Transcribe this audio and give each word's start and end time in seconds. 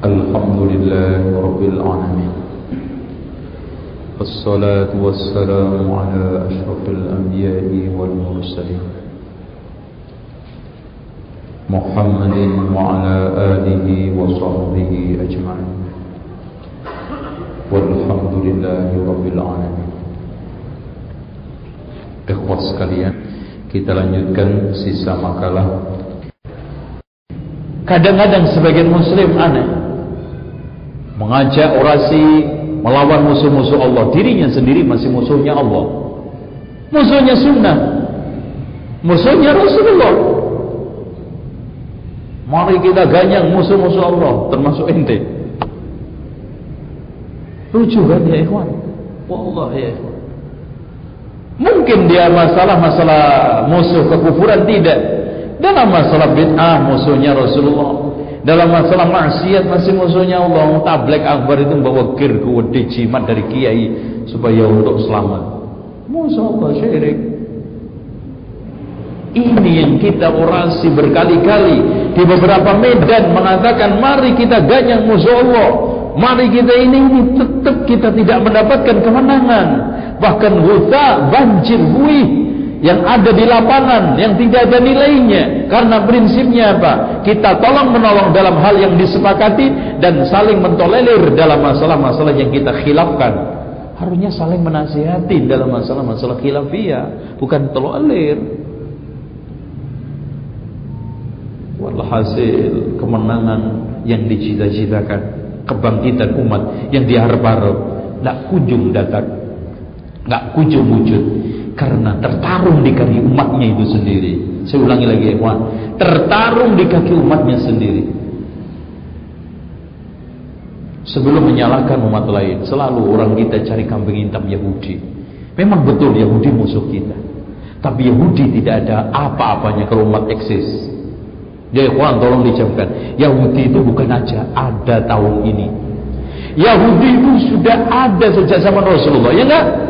الحمد 0.00 0.60
لله 0.72 1.22
رب 1.44 1.60
العالمين. 1.60 2.32
والصلاة 4.16 4.92
والسلام 4.96 5.76
على 5.92 6.24
أشرف 6.48 6.82
الأنبياء 6.88 7.68
والمرسلين. 7.92 8.84
محمد 11.68 12.36
وعلى 12.72 13.16
آله 13.52 13.88
وصحبه 14.16 14.92
أجمعين. 15.20 15.78
والحمد 17.68 18.34
لله 18.40 18.88
رب 19.04 19.24
العالمين. 19.36 19.90
Ikhwas 22.24 22.72
sekalian 22.72 23.14
Kita 23.68 23.94
lanjutkan 23.94 24.74
sisa 24.74 25.14
makalah. 25.14 25.78
Kadang-kadang 27.86 28.50
sebagian 28.50 28.90
muslim 28.90 29.38
aneh 29.38 29.79
Mengajak 31.20 31.76
orasi 31.76 32.24
Melawan 32.80 33.28
musuh-musuh 33.28 33.76
Allah. 33.76 34.08
Dirinya 34.12 34.48
sendiri 34.48 34.80
masih 34.80 35.12
musuhnya 35.12 35.52
Allah. 35.52 35.84
Musuhnya 36.88 37.36
sunnah. 37.36 37.76
Musuhnya 39.04 39.52
Rasulullah. 39.52 40.12
Mari 42.50 42.82
kita 42.82 43.06
ganyang 43.06 43.54
musuh-musuh 43.54 44.02
Allah 44.02 44.32
Termasuk 44.50 44.88
ente. 44.90 45.22
Lucu 47.70 48.00
kan 48.08 48.26
ya 48.26 48.42
ikhwan? 48.42 48.66
Wallah 49.30 49.70
ya 49.76 49.94
ikhwan. 49.94 50.16
Mungkin 51.60 52.08
dia 52.08 52.32
masalah-masalah 52.32 53.22
musuh 53.68 54.08
kekufuran 54.08 54.64
tidak. 54.64 54.98
Dalam 55.60 55.92
masalah 55.92 56.32
bid'ah 56.32 56.80
musuhnya 56.88 57.36
Rasulullah. 57.36 57.99
Dalam 58.40 58.72
masalah 58.72 59.04
maksiat 59.04 59.68
masih 59.68 59.92
musuhnya 59.92 60.40
Allah. 60.40 60.80
Tablek 60.80 61.22
akbar 61.24 61.60
itu 61.60 61.76
bawa 61.76 62.16
kir 62.16 62.40
ke 62.40 62.80
jimat 62.88 63.28
dari 63.28 63.44
kiai 63.52 63.84
supaya 64.24 64.64
untuk 64.64 65.04
selamat. 65.04 65.42
Musuh 66.08 66.44
Allah 66.56 66.70
syirik. 66.80 67.18
Ini 69.30 69.70
yang 69.78 69.94
kita 70.02 70.26
orasi 70.26 70.90
berkali-kali 70.90 71.78
di 72.18 72.22
beberapa 72.26 72.74
medan 72.74 73.30
mengatakan 73.30 74.02
mari 74.02 74.34
kita 74.34 74.58
ganyang 74.66 75.06
musuh 75.06 75.46
Allah. 75.46 75.70
Mari 76.18 76.50
kita 76.50 76.74
ini, 76.74 76.98
ini 77.06 77.20
tetap 77.38 77.86
kita 77.86 78.10
tidak 78.10 78.38
mendapatkan 78.42 78.96
kemenangan. 78.98 79.68
Bahkan 80.18 80.52
huta 80.66 81.06
banjir 81.30 81.78
buih 81.78 82.39
yang 82.80 83.04
ada 83.04 83.28
di 83.28 83.44
lapangan 83.44 84.16
yang 84.16 84.40
tidak 84.40 84.68
ada 84.68 84.78
nilainya. 84.80 85.68
Karena 85.68 86.02
prinsipnya 86.08 86.80
apa? 86.80 86.92
Kita 87.20 87.60
tolong 87.60 87.92
menolong 87.92 88.32
dalam 88.32 88.56
hal 88.56 88.74
yang 88.80 88.96
disepakati 88.96 90.00
dan 90.00 90.24
saling 90.26 90.64
mentolerir 90.64 91.36
dalam 91.36 91.60
masalah-masalah 91.60 92.32
yang 92.32 92.48
kita 92.48 92.72
khilafkan. 92.80 93.32
Harusnya 94.00 94.32
saling 94.32 94.64
menasihati 94.64 95.44
dalam 95.44 95.68
masalah-masalah 95.68 96.40
khilafiyah, 96.40 97.36
bukan 97.36 97.68
tolerir. 97.76 98.40
Walhasil 101.80 102.96
kemenangan 102.96 103.60
yang 104.08 104.24
dicita-citakan 104.24 105.20
kebangkitan 105.68 106.36
umat 106.40 106.92
yang 106.92 107.04
diharap-harap 107.04 107.76
tidak 108.20 108.36
kunjung 108.52 108.92
datang 108.92 109.26
tidak 110.24 110.42
kunjung 110.52 110.86
wujud 110.92 111.24
karena 111.80 112.12
tertarung 112.20 112.84
di 112.84 112.92
kaki 112.92 113.24
umatnya 113.24 113.72
itu 113.72 113.84
sendiri. 113.88 114.32
Saya 114.68 114.84
ulangi 114.84 115.08
lagi 115.08 115.24
ya 115.32 115.34
kawan. 115.40 115.58
Tertarung 115.96 116.76
di 116.76 116.84
kaki 116.84 117.12
umatnya 117.16 117.56
sendiri. 117.56 118.04
Sebelum 121.08 121.48
menyalahkan 121.48 121.96
umat 122.04 122.28
lain 122.28 122.68
selalu 122.68 123.00
orang 123.16 123.32
kita 123.32 123.64
cari 123.64 123.88
kambing 123.88 124.28
hitam 124.28 124.44
Yahudi. 124.44 125.00
Memang 125.56 125.88
betul 125.88 126.12
Yahudi 126.12 126.52
musuh 126.52 126.84
kita. 126.92 127.16
Tapi 127.80 128.12
Yahudi 128.12 128.60
tidak 128.60 128.84
ada 128.84 129.08
apa-apanya 129.08 129.88
kalau 129.88 130.04
umat 130.04 130.28
eksis. 130.28 130.92
Ya 131.72 131.88
ikhwan 131.88 132.20
tolong 132.20 132.44
dicamkan 132.44 133.16
Yahudi 133.16 133.72
itu 133.72 133.80
bukan 133.80 134.10
aja 134.12 134.44
ada 134.52 135.00
tahun 135.08 135.48
ini. 135.48 135.66
Yahudi 136.60 137.08
itu 137.08 137.56
sudah 137.56 137.88
ada 137.88 138.26
sejak 138.26 138.58
zaman 138.58 138.82
Rasulullah 138.82 139.30
Ya 139.30 139.46
enggak? 139.46 139.89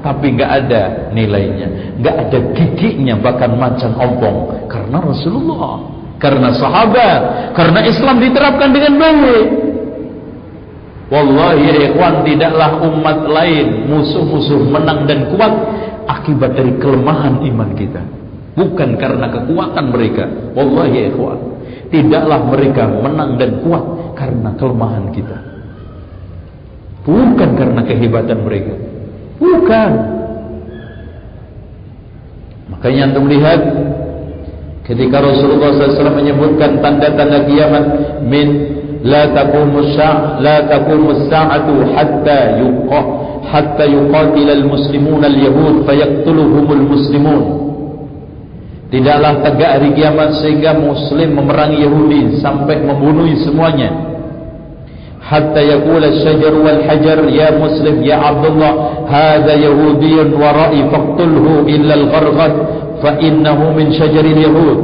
Tapi 0.00 0.26
enggak 0.32 0.50
ada 0.64 0.82
nilainya. 1.12 1.96
Enggak 2.00 2.16
ada 2.28 2.38
giginya 2.56 3.14
bahkan 3.20 3.52
macan 3.56 3.92
ompong. 3.96 4.68
Karena 4.70 4.98
Rasulullah 5.02 5.82
Karena 6.20 6.52
sahabat 6.54 7.52
Karena 7.56 7.80
Islam 7.84 8.16
diterapkan 8.20 8.70
dengan 8.72 8.92
baik. 8.96 9.46
Wallahi 11.10 11.60
ya 11.66 11.74
ikhwan 11.90 12.22
tidaklah 12.22 12.86
umat 12.86 13.18
lain 13.26 13.90
Musuh-musuh 13.90 14.62
menang 14.70 15.10
dan 15.10 15.26
kuat 15.34 15.52
Akibat 16.06 16.58
dari 16.58 16.74
kelemahan 16.82 17.38
iman 17.44 17.70
kita. 17.78 18.02
Bukan 18.58 18.98
karena 18.98 19.30
kekuatan 19.30 19.94
mereka. 19.94 20.26
Wallahi 20.58 20.90
ya 20.90 21.02
ikhwan 21.14 21.38
tidaklah 21.90 22.40
mereka 22.46 22.86
menang 22.86 23.34
dan 23.38 23.62
kuat 23.66 24.14
karena 24.14 24.50
kelemahan 24.58 25.10
kita. 25.10 25.38
Bukan 27.06 27.50
karena 27.58 27.80
kehebatan 27.82 28.38
mereka 28.46 28.89
bukan 29.40 29.90
makanya 32.70 33.10
antum 33.10 33.26
lihat 33.26 33.60
ketika 34.84 35.24
Rasulullah 35.24 35.72
SAW 35.74 36.20
menyebutkan 36.20 36.78
tanda-tanda 36.84 37.48
kiamat 37.48 37.84
min 38.20 38.48
la 39.00 39.32
taqumu 39.32 39.96
sa' 39.96 40.38
la 40.44 40.68
taqumu 40.68 41.26
sa'atu 41.32 41.96
hatta 41.96 42.60
yuqa 42.60 43.00
hatta 43.48 43.84
yuqatil 43.88 44.48
al-muslimun 44.60 45.24
al-yahud 45.24 45.88
fayaqtuluhum 45.88 46.66
al-muslimun 46.68 47.70
Tidaklah 48.90 49.46
tegak 49.46 49.70
hari 49.78 49.94
kiamat 49.94 50.42
sehingga 50.42 50.74
muslim 50.74 51.38
memerangi 51.38 51.86
Yahudi 51.86 52.42
sampai 52.42 52.82
membunuh 52.82 53.30
semuanya. 53.38 54.09
Hatta 55.30 55.62
yaqul 55.62 56.02
asy-syajar 56.02 56.50
wal 56.58 56.82
hajar 56.82 57.22
ya 57.30 57.54
muslim 57.54 58.02
ya 58.02 58.18
Abdullah 58.18 59.06
hadha 59.06 59.54
yahudiyyun 59.54 60.34
wara'i 60.34 60.90
faqtulhu 60.90 61.70
illa 61.70 61.94
al-gharqad 61.94 62.52
fa 62.98 63.14
innahu 63.22 63.70
min 63.78 63.94
syajaril 63.94 64.40
yahud. 64.42 64.78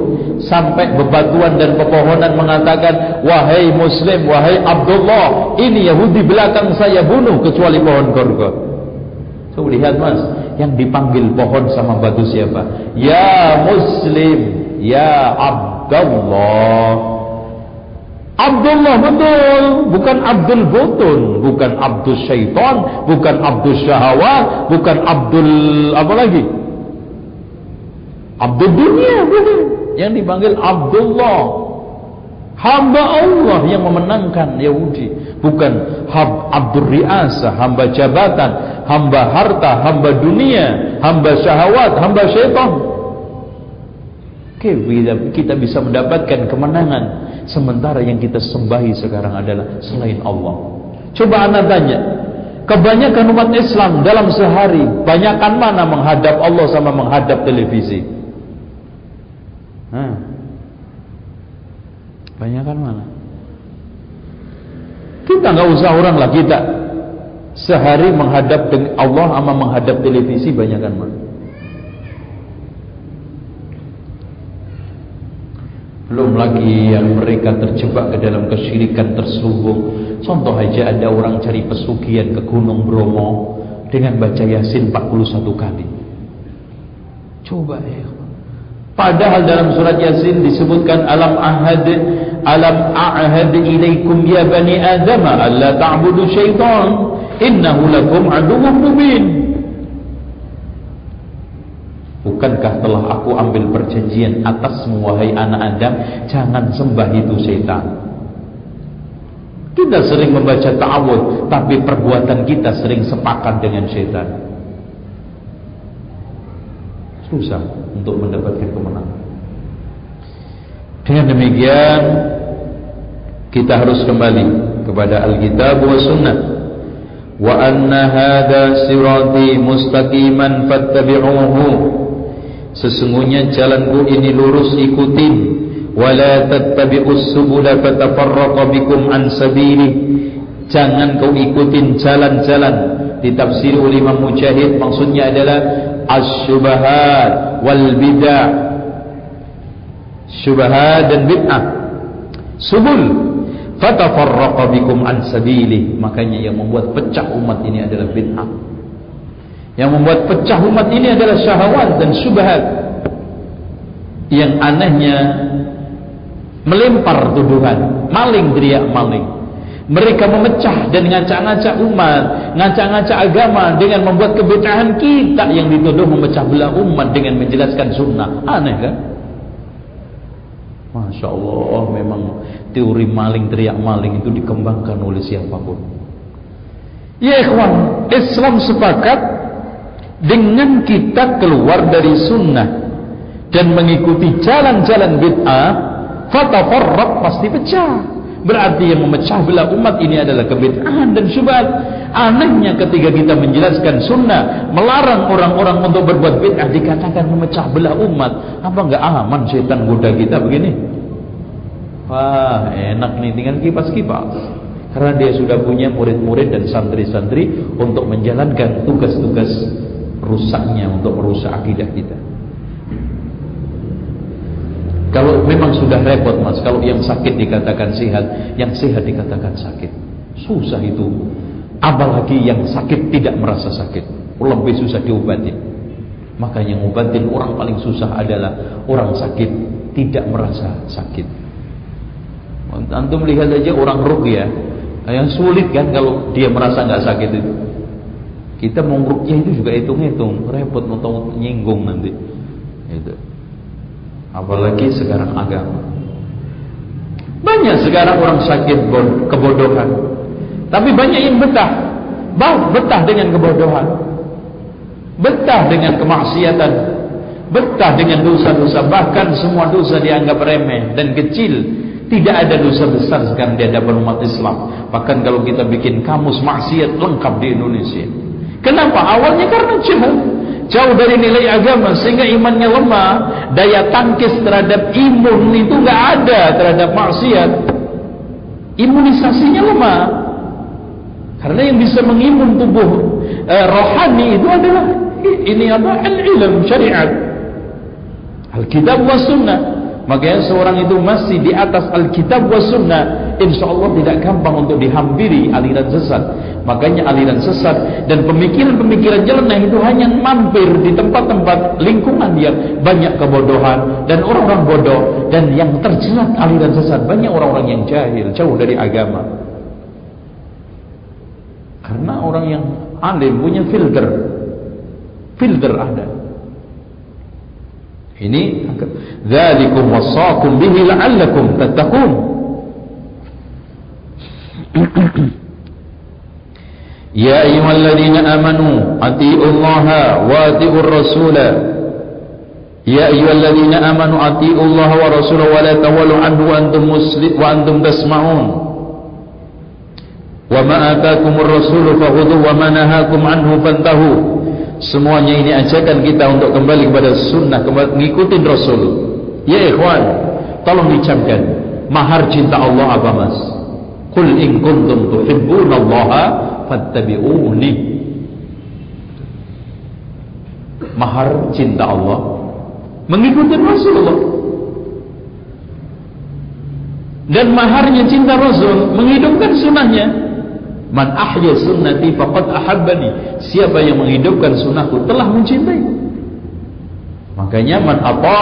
Sampai 0.47 0.95
bebatuan 0.95 1.59
dan 1.59 1.75
pepohonan 1.75 2.39
mengatakan 2.39 3.27
wahai 3.27 3.75
muslim 3.75 4.31
wahai 4.31 4.63
Abdullah 4.63 5.59
ini 5.59 5.91
Yahudi 5.91 6.23
belakang 6.23 6.71
saya 6.79 7.03
bunuh 7.03 7.43
kecuali 7.43 7.83
pohon 7.83 8.15
gharqad. 8.15 8.55
Tuh 9.57 9.67
lihat 9.73 9.97
Mas, 9.97 10.21
yang 10.61 10.77
dipanggil 10.77 11.33
pohon 11.33 11.73
sama 11.73 11.97
batu 11.97 12.21
siapa? 12.29 12.93
Ya 12.93 13.65
Muslim, 13.65 14.41
ya 14.85 15.33
Abdullah. 15.33 17.16
Abdullah 18.37 19.01
betul, 19.01 19.65
bukan 19.97 20.17
Abdul 20.21 20.65
Butun, 20.69 21.21
bukan 21.41 21.73
Abdul 21.81 22.21
Syaitan, 22.29 23.09
bukan 23.09 23.41
Abdul 23.41 23.81
Syahwat, 23.81 24.69
bukan 24.69 24.97
Abdul 25.09 25.51
apa 25.97 26.13
lagi? 26.13 26.45
Abdul 28.37 28.73
Dunia. 28.77 29.17
Yang 29.97 30.13
dipanggil 30.21 30.53
Abdullah. 30.61 31.65
Hamba 32.57 33.21
Allah 33.25 33.61
yang 33.69 33.85
memenangkan 33.85 34.57
Yahudi, 34.61 35.37
bukan 35.45 36.05
Abdul 36.53 36.89
Riasa, 36.89 37.53
hamba 37.53 37.93
jabatan, 37.93 38.85
hamba 38.89 39.29
harta, 39.33 39.81
hamba 39.85 40.13
dunia, 40.25 41.01
hamba 41.05 41.37
syahwat, 41.41 42.01
hamba 42.01 42.25
syaitan. 42.33 42.96
Oke, 44.57 44.73
kita 45.37 45.53
bisa 45.53 45.85
mendapatkan 45.85 46.49
kemenangan 46.49 47.05
sementara 47.45 48.01
yang 48.01 48.17
kita 48.17 48.41
sembahi 48.41 48.97
sekarang 48.97 49.37
adalah 49.37 49.85
selain 49.85 50.25
Allah. 50.25 50.81
Coba 51.13 51.45
anda 51.45 51.61
tanya, 51.69 51.99
kebanyakan 52.65 53.37
umat 53.37 53.53
Islam 53.53 54.01
dalam 54.01 54.33
sehari 54.33 54.81
banyakkan 55.05 55.61
mana 55.61 55.85
menghadap 55.85 56.41
Allah 56.41 56.67
sama 56.73 56.89
menghadap 56.89 57.45
televisi? 57.45 58.01
Banyakkan 62.41 62.77
mana? 62.81 63.05
Kita 65.29 65.53
nggak 65.53 65.69
usah 65.69 65.91
orang 65.97 66.17
lah 66.17 66.31
kita 66.33 66.59
Sehari 67.57 68.13
menghadap 68.13 68.69
Allah 69.01 69.27
sama 69.33 69.53
menghadap 69.57 70.05
televisi 70.05 70.53
banyakkan 70.53 70.93
mana? 70.93 71.26
Belum 76.07 76.39
lagi 76.39 76.95
yang 76.95 77.19
mereka 77.19 77.59
terjebak 77.59 78.15
ke 78.15 78.17
dalam 78.23 78.47
kesyirikan 78.47 79.19
terselubung. 79.19 79.91
Contoh 80.23 80.55
aja 80.55 80.95
ada 80.95 81.11
orang 81.11 81.43
cari 81.43 81.67
pesugihan 81.67 82.31
ke 82.31 82.47
Gunung 82.47 82.87
Bromo 82.87 83.59
dengan 83.91 84.15
baca 84.23 84.43
Yasin 84.47 84.95
41 84.95 85.43
kali. 85.59 85.87
Coba 87.43 87.83
ya. 87.83 88.07
Padahal 88.97 89.45
dalam 89.45 89.75
surat 89.77 90.01
Yasin 90.01 90.41
disebutkan 90.41 91.05
alam 91.05 91.37
ahad 91.37 91.85
alam 92.49 92.77
ahad 92.97 93.53
ilaikum 93.53 94.25
ya 94.25 94.47
bani 94.49 94.81
adam 94.81 95.21
alla 95.27 95.77
ta'budu 95.77 96.33
syaitan 96.33 97.19
innahu 97.43 97.93
lakum 97.93 98.31
aduwwun 98.33 98.75
mubin. 98.81 99.25
Bukankah 102.27 102.83
telah 102.83 103.07
aku 103.07 103.39
ambil 103.39 103.71
perjanjian 103.71 104.43
atasmu 104.43 104.99
wahai 104.99 105.31
anak 105.31 105.79
Adam 105.79 105.95
jangan 106.27 106.75
sembah 106.75 107.09
itu 107.15 107.39
syaitan. 107.39 107.87
Kita 109.79 110.03
sering 110.03 110.35
membaca 110.35 110.67
ta'awud 110.67 111.47
tapi 111.47 111.79
perbuatan 111.87 112.43
kita 112.43 112.75
sering 112.83 113.07
sepakat 113.07 113.63
dengan 113.63 113.87
syaitan. 113.87 114.27
Susah 117.31 117.63
untuk 117.95 118.19
mendapatkan 118.19 118.75
kemenangan. 118.75 119.19
Dengan 121.07 121.25
demikian 121.31 122.03
kita 123.55 123.87
harus 123.87 124.03
kembali 124.03 124.47
kepada 124.83 125.31
Alkitab 125.31 125.79
wa 125.79 125.99
Sunnah. 126.03 126.39
Wa 127.37 127.55
anna 127.61 128.03
hadha 128.11 128.89
sirati 128.91 129.61
mustaqiman 129.61 130.67
fattabi'uhu. 130.67 131.67
Sesungguhnya 132.77 133.51
jalanku 133.53 134.05
ini 134.07 134.31
lurus 134.37 134.77
ikutin. 134.77 135.35
Wa 135.97 136.13
la 136.13 136.45
tattabi'us 136.45 137.33
subula 137.33 137.81
fatafarraqa 137.81 138.69
bikum 138.69 139.09
an 139.09 139.33
sabili. 139.33 139.89
Jangan 140.69 141.17
kau 141.17 141.33
ikutin 141.33 141.97
jalan-jalan. 141.97 142.77
Ditafsir 143.25 143.75
oleh 143.81 143.99
Imam 143.99 144.21
Mujahid 144.21 144.77
maksudnya 144.77 145.33
adalah 145.33 145.59
as-syubahat 146.07 147.65
wal 147.67 147.85
bid'ah 147.99 148.47
syubhat 150.43 151.11
dan 151.11 151.21
bid'ah 151.27 151.63
subul 152.59 153.03
fatafarraqa 153.79 154.71
bikum 154.73 155.05
an 155.07 155.27
sabili 155.29 155.95
makanya 155.99 156.51
yang 156.51 156.57
membuat 156.57 156.95
pecah 156.97 157.27
umat 157.37 157.63
ini 157.67 157.85
adalah 157.85 158.09
bid'ah 158.11 158.49
yang 159.77 159.93
membuat 159.93 160.25
pecah 160.25 160.59
umat 160.65 160.89
ini 160.89 161.13
adalah 161.13 161.37
syahwat 161.41 162.01
dan 162.01 162.11
syubhat 162.17 162.63
yang 164.33 164.57
anehnya 164.59 165.17
melempar 166.67 167.31
tuduhan 167.37 168.09
maling 168.11 168.57
teriak 168.57 168.85
maling 168.91 169.37
mereka 169.87 170.27
memecah 170.27 170.91
dan 170.91 171.07
ngacak-ngacak 171.07 171.79
umat, 171.79 172.23
ngacak-ngacak 172.59 173.19
agama 173.31 173.79
dengan 173.79 174.03
membuat 174.03 174.35
kebedaan 174.35 174.99
kita 174.99 175.47
yang 175.55 175.71
dituduh 175.71 176.03
memecah 176.03 176.43
belah 176.43 176.75
umat 176.75 177.15
dengan 177.15 177.39
menjelaskan 177.39 177.95
sunnah. 177.95 178.43
Aneh 178.51 178.75
kan? 178.83 178.95
Masya 180.91 181.29
Allah, 181.31 181.83
memang 181.95 182.21
teori 182.75 183.07
maling 183.07 183.47
teriak 183.47 183.79
maling 183.79 184.27
itu 184.27 184.29
dikembangkan 184.43 184.99
oleh 184.99 185.23
siapa 185.23 185.55
pun. 185.55 185.79
Ya 187.23 187.47
ikhwan, 187.47 188.05
Islam 188.11 188.59
sepakat 188.59 189.19
dengan 190.23 190.81
kita 190.89 191.37
keluar 191.37 191.93
dari 191.93 192.17
sunnah 192.17 192.69
dan 193.53 193.73
mengikuti 193.77 194.41
jalan-jalan 194.41 195.21
bid'ah, 195.21 195.69
fatafarraq 196.33 197.11
pasti 197.21 197.47
pecah. 197.53 198.17
Berarti 198.47 198.95
yang 198.95 199.03
memecah 199.03 199.43
belah 199.43 199.67
umat 199.75 199.99
ini 199.99 200.23
adalah 200.23 200.47
kebid'ahan 200.47 201.19
dan 201.19 201.27
syubhat. 201.27 201.67
Anehnya 202.15 202.79
ketika 202.79 203.11
kita 203.11 203.35
menjelaskan 203.35 204.07
sunnah, 204.07 204.71
melarang 204.71 205.27
orang-orang 205.27 205.83
untuk 205.83 206.07
berbuat 206.07 206.39
bid'ah 206.39 206.69
dikatakan 206.71 207.27
memecah 207.27 207.67
belah 207.75 207.99
umat. 207.99 208.63
Apa 208.63 208.79
enggak 208.87 209.03
aman 209.03 209.51
setan 209.51 209.91
goda 209.91 210.15
kita 210.15 210.39
begini? 210.39 210.71
Wah, 212.07 212.71
enak 212.71 213.19
nih 213.19 213.31
tinggal 213.35 213.57
kipas-kipas. 213.59 214.31
Karena 214.95 215.13
dia 215.19 215.35
sudah 215.37 215.61
punya 215.61 215.91
murid-murid 215.91 216.55
dan 216.55 216.65
santri-santri 216.71 217.51
untuk 217.77 218.07
menjalankan 218.09 218.87
tugas-tugas 218.89 219.51
rusaknya 220.27 220.91
untuk 220.91 221.15
merusak 221.15 221.55
akidah 221.55 221.87
kita. 221.95 222.19
Kalau 225.15 225.47
memang 225.49 225.73
sudah 225.73 226.03
repot 226.05 226.37
mas, 226.43 226.61
kalau 226.61 226.83
yang 226.85 227.01
sakit 227.01 227.41
dikatakan 227.41 227.95
sehat, 227.97 228.25
yang 228.61 228.75
sehat 228.77 229.01
dikatakan 229.07 229.57
sakit. 229.57 229.89
Susah 230.45 230.83
itu. 230.85 231.09
Apalagi 231.81 232.37
yang 232.45 232.61
sakit 232.69 233.09
tidak 233.15 233.39
merasa 233.41 233.73
sakit. 233.73 234.05
Lebih 234.37 234.77
susah 234.85 235.01
diobati. 235.01 235.55
Maka 236.37 236.61
yang 236.61 236.85
obatin 236.85 237.33
orang 237.33 237.57
paling 237.57 237.81
susah 237.81 238.13
adalah 238.13 238.85
orang 238.85 239.17
sakit 239.17 239.49
tidak 239.97 240.29
merasa 240.29 240.85
sakit. 240.85 241.25
Antum 242.93 243.25
lihat 243.25 243.49
aja 243.49 243.73
orang 243.73 244.05
rukyah, 244.05 244.45
yang 245.09 245.33
sulit 245.33 245.73
kan 245.73 245.95
kalau 245.97 246.35
dia 246.37 246.53
merasa 246.53 246.85
nggak 246.85 247.03
sakit 247.09 247.31
itu. 247.33 247.53
Kita 248.57 248.81
mau 248.81 248.97
rukyah 249.05 249.37
itu 249.37 249.61
juga 249.61 249.71
hitung-hitung, 249.77 250.49
repot 250.49 250.81
mau 250.89 251.29
nyinggung 251.37 251.85
nanti. 251.85 252.09
Itu. 252.89 253.13
Apalagi 254.33 254.89
sekarang 254.97 255.37
agama. 255.37 255.81
Banyak 257.45 257.85
sekarang 257.85 258.17
orang 258.17 258.41
sakit 258.49 258.79
kebodohan. 259.29 259.89
Tapi 260.73 260.89
banyak 260.89 261.21
yang 261.21 261.37
betah. 261.37 261.69
Betah 262.73 263.01
dengan 263.05 263.29
kebodohan. 263.37 263.87
Betah 265.21 265.69
dengan 265.69 266.01
kemaksiatan. 266.01 266.73
Betah 267.53 267.93
dengan 267.93 268.25
dosa-dosa. 268.25 268.89
Bahkan 268.89 269.37
semua 269.37 269.69
dosa 269.69 270.01
dianggap 270.01 270.41
remeh 270.41 270.97
dan 270.97 271.13
kecil. 271.13 271.61
Tidak 272.09 272.33
ada 272.33 272.57
dosa 272.57 272.89
besar 272.89 273.21
sekarang 273.37 273.61
di 273.61 273.69
hadapan 273.69 274.01
umat 274.01 274.25
Islam. 274.25 274.89
Bahkan 274.89 275.17
kalau 275.21 275.45
kita 275.45 275.65
bikin 275.69 276.01
kamus 276.07 276.41
maksiat 276.41 276.97
lengkap 276.97 277.35
di 277.43 277.47
Indonesia 277.53 278.07
kenapa? 278.63 279.01
Awalnya 279.01 279.47
karena 279.49 279.75
jahil 279.83 280.15
jauh 280.67 280.95
dari 280.99 281.17
nilai 281.19 281.47
agama 281.51 281.95
sehingga 281.99 282.27
imannya 282.27 282.69
lemah. 282.69 283.11
Daya 283.55 283.89
tangkis 283.89 284.35
terhadap 284.43 284.93
imun 284.93 285.55
itu 285.55 285.75
nggak 285.75 286.01
ada 286.21 286.41
terhadap 286.59 286.91
maksiat. 286.93 287.51
Imunisasinya 288.77 289.63
lemah. 289.65 290.01
Karena 291.41 291.61
yang 291.69 291.79
bisa 291.79 292.01
mengimun 292.03 292.59
tubuh 292.59 293.23
eh, 293.47 293.67
rohani 293.71 294.41
itu 294.41 294.47
adalah 294.49 294.85
ini 295.25 295.67
apa? 295.71 295.91
Al-ilm 296.05 296.65
syariat. 296.67 297.09
Al-kitab 298.57 299.05
wa 299.05 299.17
sunnah. 299.21 299.61
Makanya 300.07 300.47
seorang 300.47 300.87
itu 300.87 300.97
masih 301.03 301.43
di 301.43 301.51
atas 301.51 301.91
al-kitab 301.91 302.47
wa 302.47 302.63
sunnah 302.63 303.35
insyaallah 303.43 303.91
tidak 304.01 304.17
gampang 304.23 304.65
untuk 304.65 304.79
dihampiri 304.79 305.51
aliran 305.51 305.91
sesat 305.91 306.23
Makanya 306.67 307.07
aliran 307.07 307.39
sesat 307.39 308.11
dan 308.11 308.27
pemikiran-pemikiran 308.27 309.23
nyeleneh 309.23 309.71
itu 309.71 309.79
hanya 309.87 310.11
mampir 310.11 310.67
di 310.83 310.91
tempat-tempat 310.99 311.79
lingkungan 311.79 312.35
yang 312.35 312.83
banyak 312.83 313.15
kebodohan 313.23 314.03
dan 314.11 314.27
orang-orang 314.27 314.67
bodoh 314.67 315.31
dan 315.31 315.55
yang 315.55 315.79
terjerat 315.79 316.35
aliran 316.35 316.75
sesat 316.75 317.07
banyak 317.07 317.31
orang-orang 317.31 317.71
yang 317.71 317.83
jahil, 317.87 318.35
jauh 318.35 318.59
dari 318.59 318.75
agama. 318.75 319.23
Karena 321.87 322.19
orang 322.19 322.45
yang 322.51 322.65
alim 322.99 323.39
punya 323.39 323.63
filter. 323.71 324.07
Filter 325.39 325.71
ada. 325.71 326.07
Ini 328.19 328.43
dzalikum 329.23 329.87
wasaqum 329.95 330.59
bihi 330.59 330.83
la'allakum 330.83 331.55
tattaqun. 331.63 332.11
يا 337.16 337.44
أيها 337.44 337.72
الذين 337.72 338.16
آمنوا 338.16 339.04
أطيعوا 339.04 339.50
الله 339.52 339.86
وأطيعوا 340.32 340.80
الرسول 340.80 341.38
يا 342.88 343.06
أيها 343.08 343.32
الذين 343.32 343.74
آمنوا 343.74 344.20
أطيعوا 344.28 344.66
الله 344.66 344.90
ورسوله 345.04 345.46
ولا 345.56 345.74
تولوا 345.74 346.18
عنه 346.24 346.40
وأنتم 346.50 346.82
مسلم 346.90 347.32
وأنتم 347.42 347.76
تسمعون 347.84 348.46
وما 350.52 350.78
آتاكم 350.92 351.34
الرسول 351.44 351.86
فخذوه 352.00 352.40
وما 352.48 352.68
نهاكم 352.70 353.22
عنه 353.28 353.50
فانتهوا 353.64 354.18
semuanya 354.82 355.38
ini 355.38 355.54
ajakan 355.54 356.02
kita 356.02 356.26
untuk 356.26 356.58
kembali 356.58 356.90
kepada 356.90 357.14
sunnah 357.30 357.62
mengikuti 357.62 358.42
Rasul 358.42 358.82
ya 359.46 359.70
ikhwan 359.70 360.02
tolong 360.66 360.90
dicamkan 360.98 361.38
mahar 361.94 362.26
cinta 362.34 362.58
Allah 362.58 362.98
apa 362.98 363.10
mas 363.14 363.38
Qul 364.12 364.42
in 364.42 364.58
kuntum 364.60 365.14
tuhibbunallaha 365.14 366.24
fattabi'uni. 366.69 367.73
Mahar 370.97 371.53
cinta 371.53 371.89
Allah 371.89 372.19
mengikuti 373.09 373.55
Rasulullah. 373.57 374.19
Dan 377.27 377.59
maharnya 377.59 378.07
cinta 378.07 378.39
Rasul 378.39 378.95
menghidupkan 378.95 379.51
sunnahnya. 379.59 380.07
Man 380.95 381.11
ahya 381.11 381.59
sunnati 381.59 382.15
faqad 382.15 382.47
ahabbani. 382.55 383.41
Siapa 383.51 383.83
yang 383.83 383.99
menghidupkan 383.99 384.55
sunnahku 384.55 385.03
telah 385.11 385.27
mencintai 385.27 386.06
Makanya 387.37 387.77
man 387.85 388.01
apa 388.01 388.37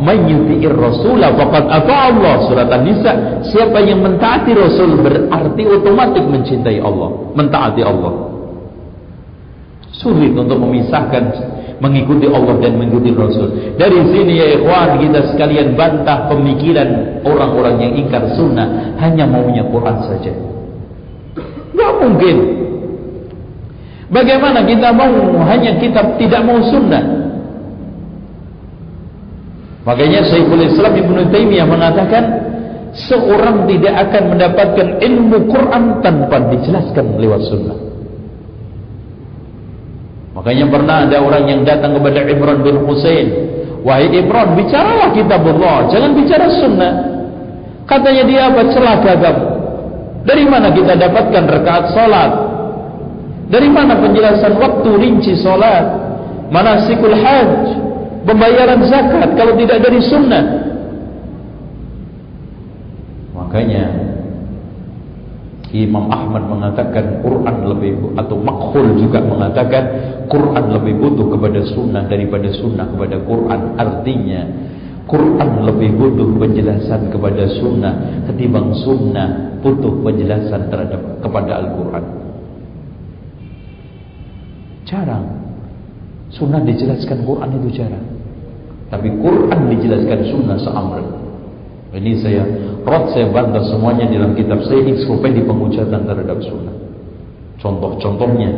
rasul 0.00 1.20
faqad 1.20 1.64
ata 1.68 1.96
Allah. 2.08 2.34
Surat 2.48 2.72
An-Nisa 2.72 3.44
siapa 3.44 3.84
yang 3.84 4.00
mentaati 4.00 4.56
rasul 4.56 4.96
berarti 4.96 5.62
otomatis 5.68 6.24
mencintai 6.24 6.80
Allah 6.80 7.36
mentaati 7.36 7.82
Allah. 7.84 8.12
Sulit 9.92 10.32
untuk 10.32 10.56
memisahkan 10.56 11.24
mengikuti 11.84 12.24
Allah 12.28 12.56
dan 12.60 12.76
mengikuti 12.76 13.12
Rasul. 13.12 13.76
Dari 13.76 14.00
sini 14.12 14.32
ya 14.36 14.46
ikhwan 14.56 15.00
kita 15.00 15.32
sekalian 15.34 15.76
bantah 15.76 16.28
pemikiran 16.28 17.20
orang-orang 17.24 17.76
yang 17.80 17.92
ingkar 18.04 18.24
sunnah 18.36 18.96
hanya 19.00 19.28
maunya 19.28 19.64
Quran 19.68 19.96
saja. 20.08 20.32
Gak 21.76 21.92
mungkin. 22.00 22.36
Bagaimana 24.12 24.64
kita 24.64 24.88
mau 24.92 25.12
hanya 25.44 25.76
kitab 25.76 26.16
tidak 26.16 26.40
mau 26.44 26.60
sunnah 26.68 27.29
Makanya 29.84 30.20
Syekhul 30.28 30.68
Islam 30.68 30.92
Ibn 30.92 31.16
Taimiyah 31.32 31.64
mengatakan 31.64 32.24
seorang 32.92 33.64
tidak 33.64 33.94
akan 34.08 34.22
mendapatkan 34.36 34.86
ilmu 35.00 35.38
Quran 35.48 35.84
tanpa 36.04 36.36
dijelaskan 36.52 37.16
lewat 37.16 37.40
sunnah. 37.48 37.78
Makanya 40.36 40.66
pernah 40.68 40.96
ada 41.08 41.16
orang 41.20 41.44
yang 41.48 41.60
datang 41.64 41.96
kepada 41.96 42.24
Imran 42.28 42.60
bin 42.60 42.84
Husain, 42.84 43.28
"Wahai 43.84 44.08
Imran, 44.12 44.56
bicaralah 44.56 45.10
kitab 45.16 45.42
Allah, 45.48 45.88
jangan 45.88 46.10
bicara 46.16 46.46
sunnah." 46.60 46.92
Katanya 47.88 48.22
dia 48.22 48.40
apa? 48.46 48.62
Celaka 48.70 49.12
kamu. 49.18 49.46
Dari 50.22 50.44
mana 50.46 50.70
kita 50.70 50.94
dapatkan 50.94 51.44
rakaat 51.48 51.84
salat? 51.90 52.32
Dari 53.50 53.66
mana 53.66 53.98
penjelasan 53.98 54.54
waktu 54.62 54.90
rinci 54.94 55.34
salat? 55.42 55.82
Manasikul 56.54 57.16
hajj? 57.18 57.89
Pembayaran 58.30 58.80
zakat 58.86 59.34
kalau 59.34 59.58
tidak 59.58 59.82
dari 59.82 59.98
sunnah. 59.98 60.44
Makanya 63.34 63.84
Imam 65.74 66.06
Ahmad 66.10 66.46
mengatakan 66.46 67.22
Quran 67.22 67.56
lebih 67.66 67.92
atau 68.14 68.38
Makhul 68.38 68.98
juga 68.98 69.22
mengatakan 69.22 69.82
Quran 70.30 70.64
lebih 70.78 70.94
butuh 70.98 71.26
kepada 71.34 71.60
sunnah 71.74 72.06
daripada 72.06 72.46
sunnah 72.54 72.86
kepada 72.90 73.18
Quran. 73.22 73.60
Artinya 73.78 74.42
Quran 75.10 75.50
lebih 75.66 75.90
butuh 75.98 76.26
penjelasan 76.38 77.10
kepada 77.10 77.50
sunnah 77.58 77.94
ketimbang 78.30 78.70
sunnah 78.82 79.58
butuh 79.58 79.94
penjelasan 80.06 80.70
terhadap 80.70 81.02
kepada 81.22 81.50
Al-Quran. 81.66 82.04
Jarang. 84.86 85.26
Sunnah 86.30 86.62
dijelaskan 86.62 87.26
Quran 87.26 87.50
itu 87.58 87.68
jarang. 87.78 88.19
Tapi 88.90 89.08
Quran 89.22 89.60
dijelaskan 89.70 90.20
sunnah 90.34 90.58
seamr. 90.58 90.98
Ini 91.90 92.12
saya 92.22 92.42
rot 92.82 93.14
saya 93.14 93.30
bantah 93.30 93.62
semuanya 93.66 94.06
dalam 94.10 94.34
kitab 94.34 94.62
saya 94.66 94.82
ensiklopedia 94.82 95.46
penghujatan 95.46 96.06
terhadap 96.06 96.38
sunnah. 96.42 96.74
Contoh-contohnya, 97.58 98.50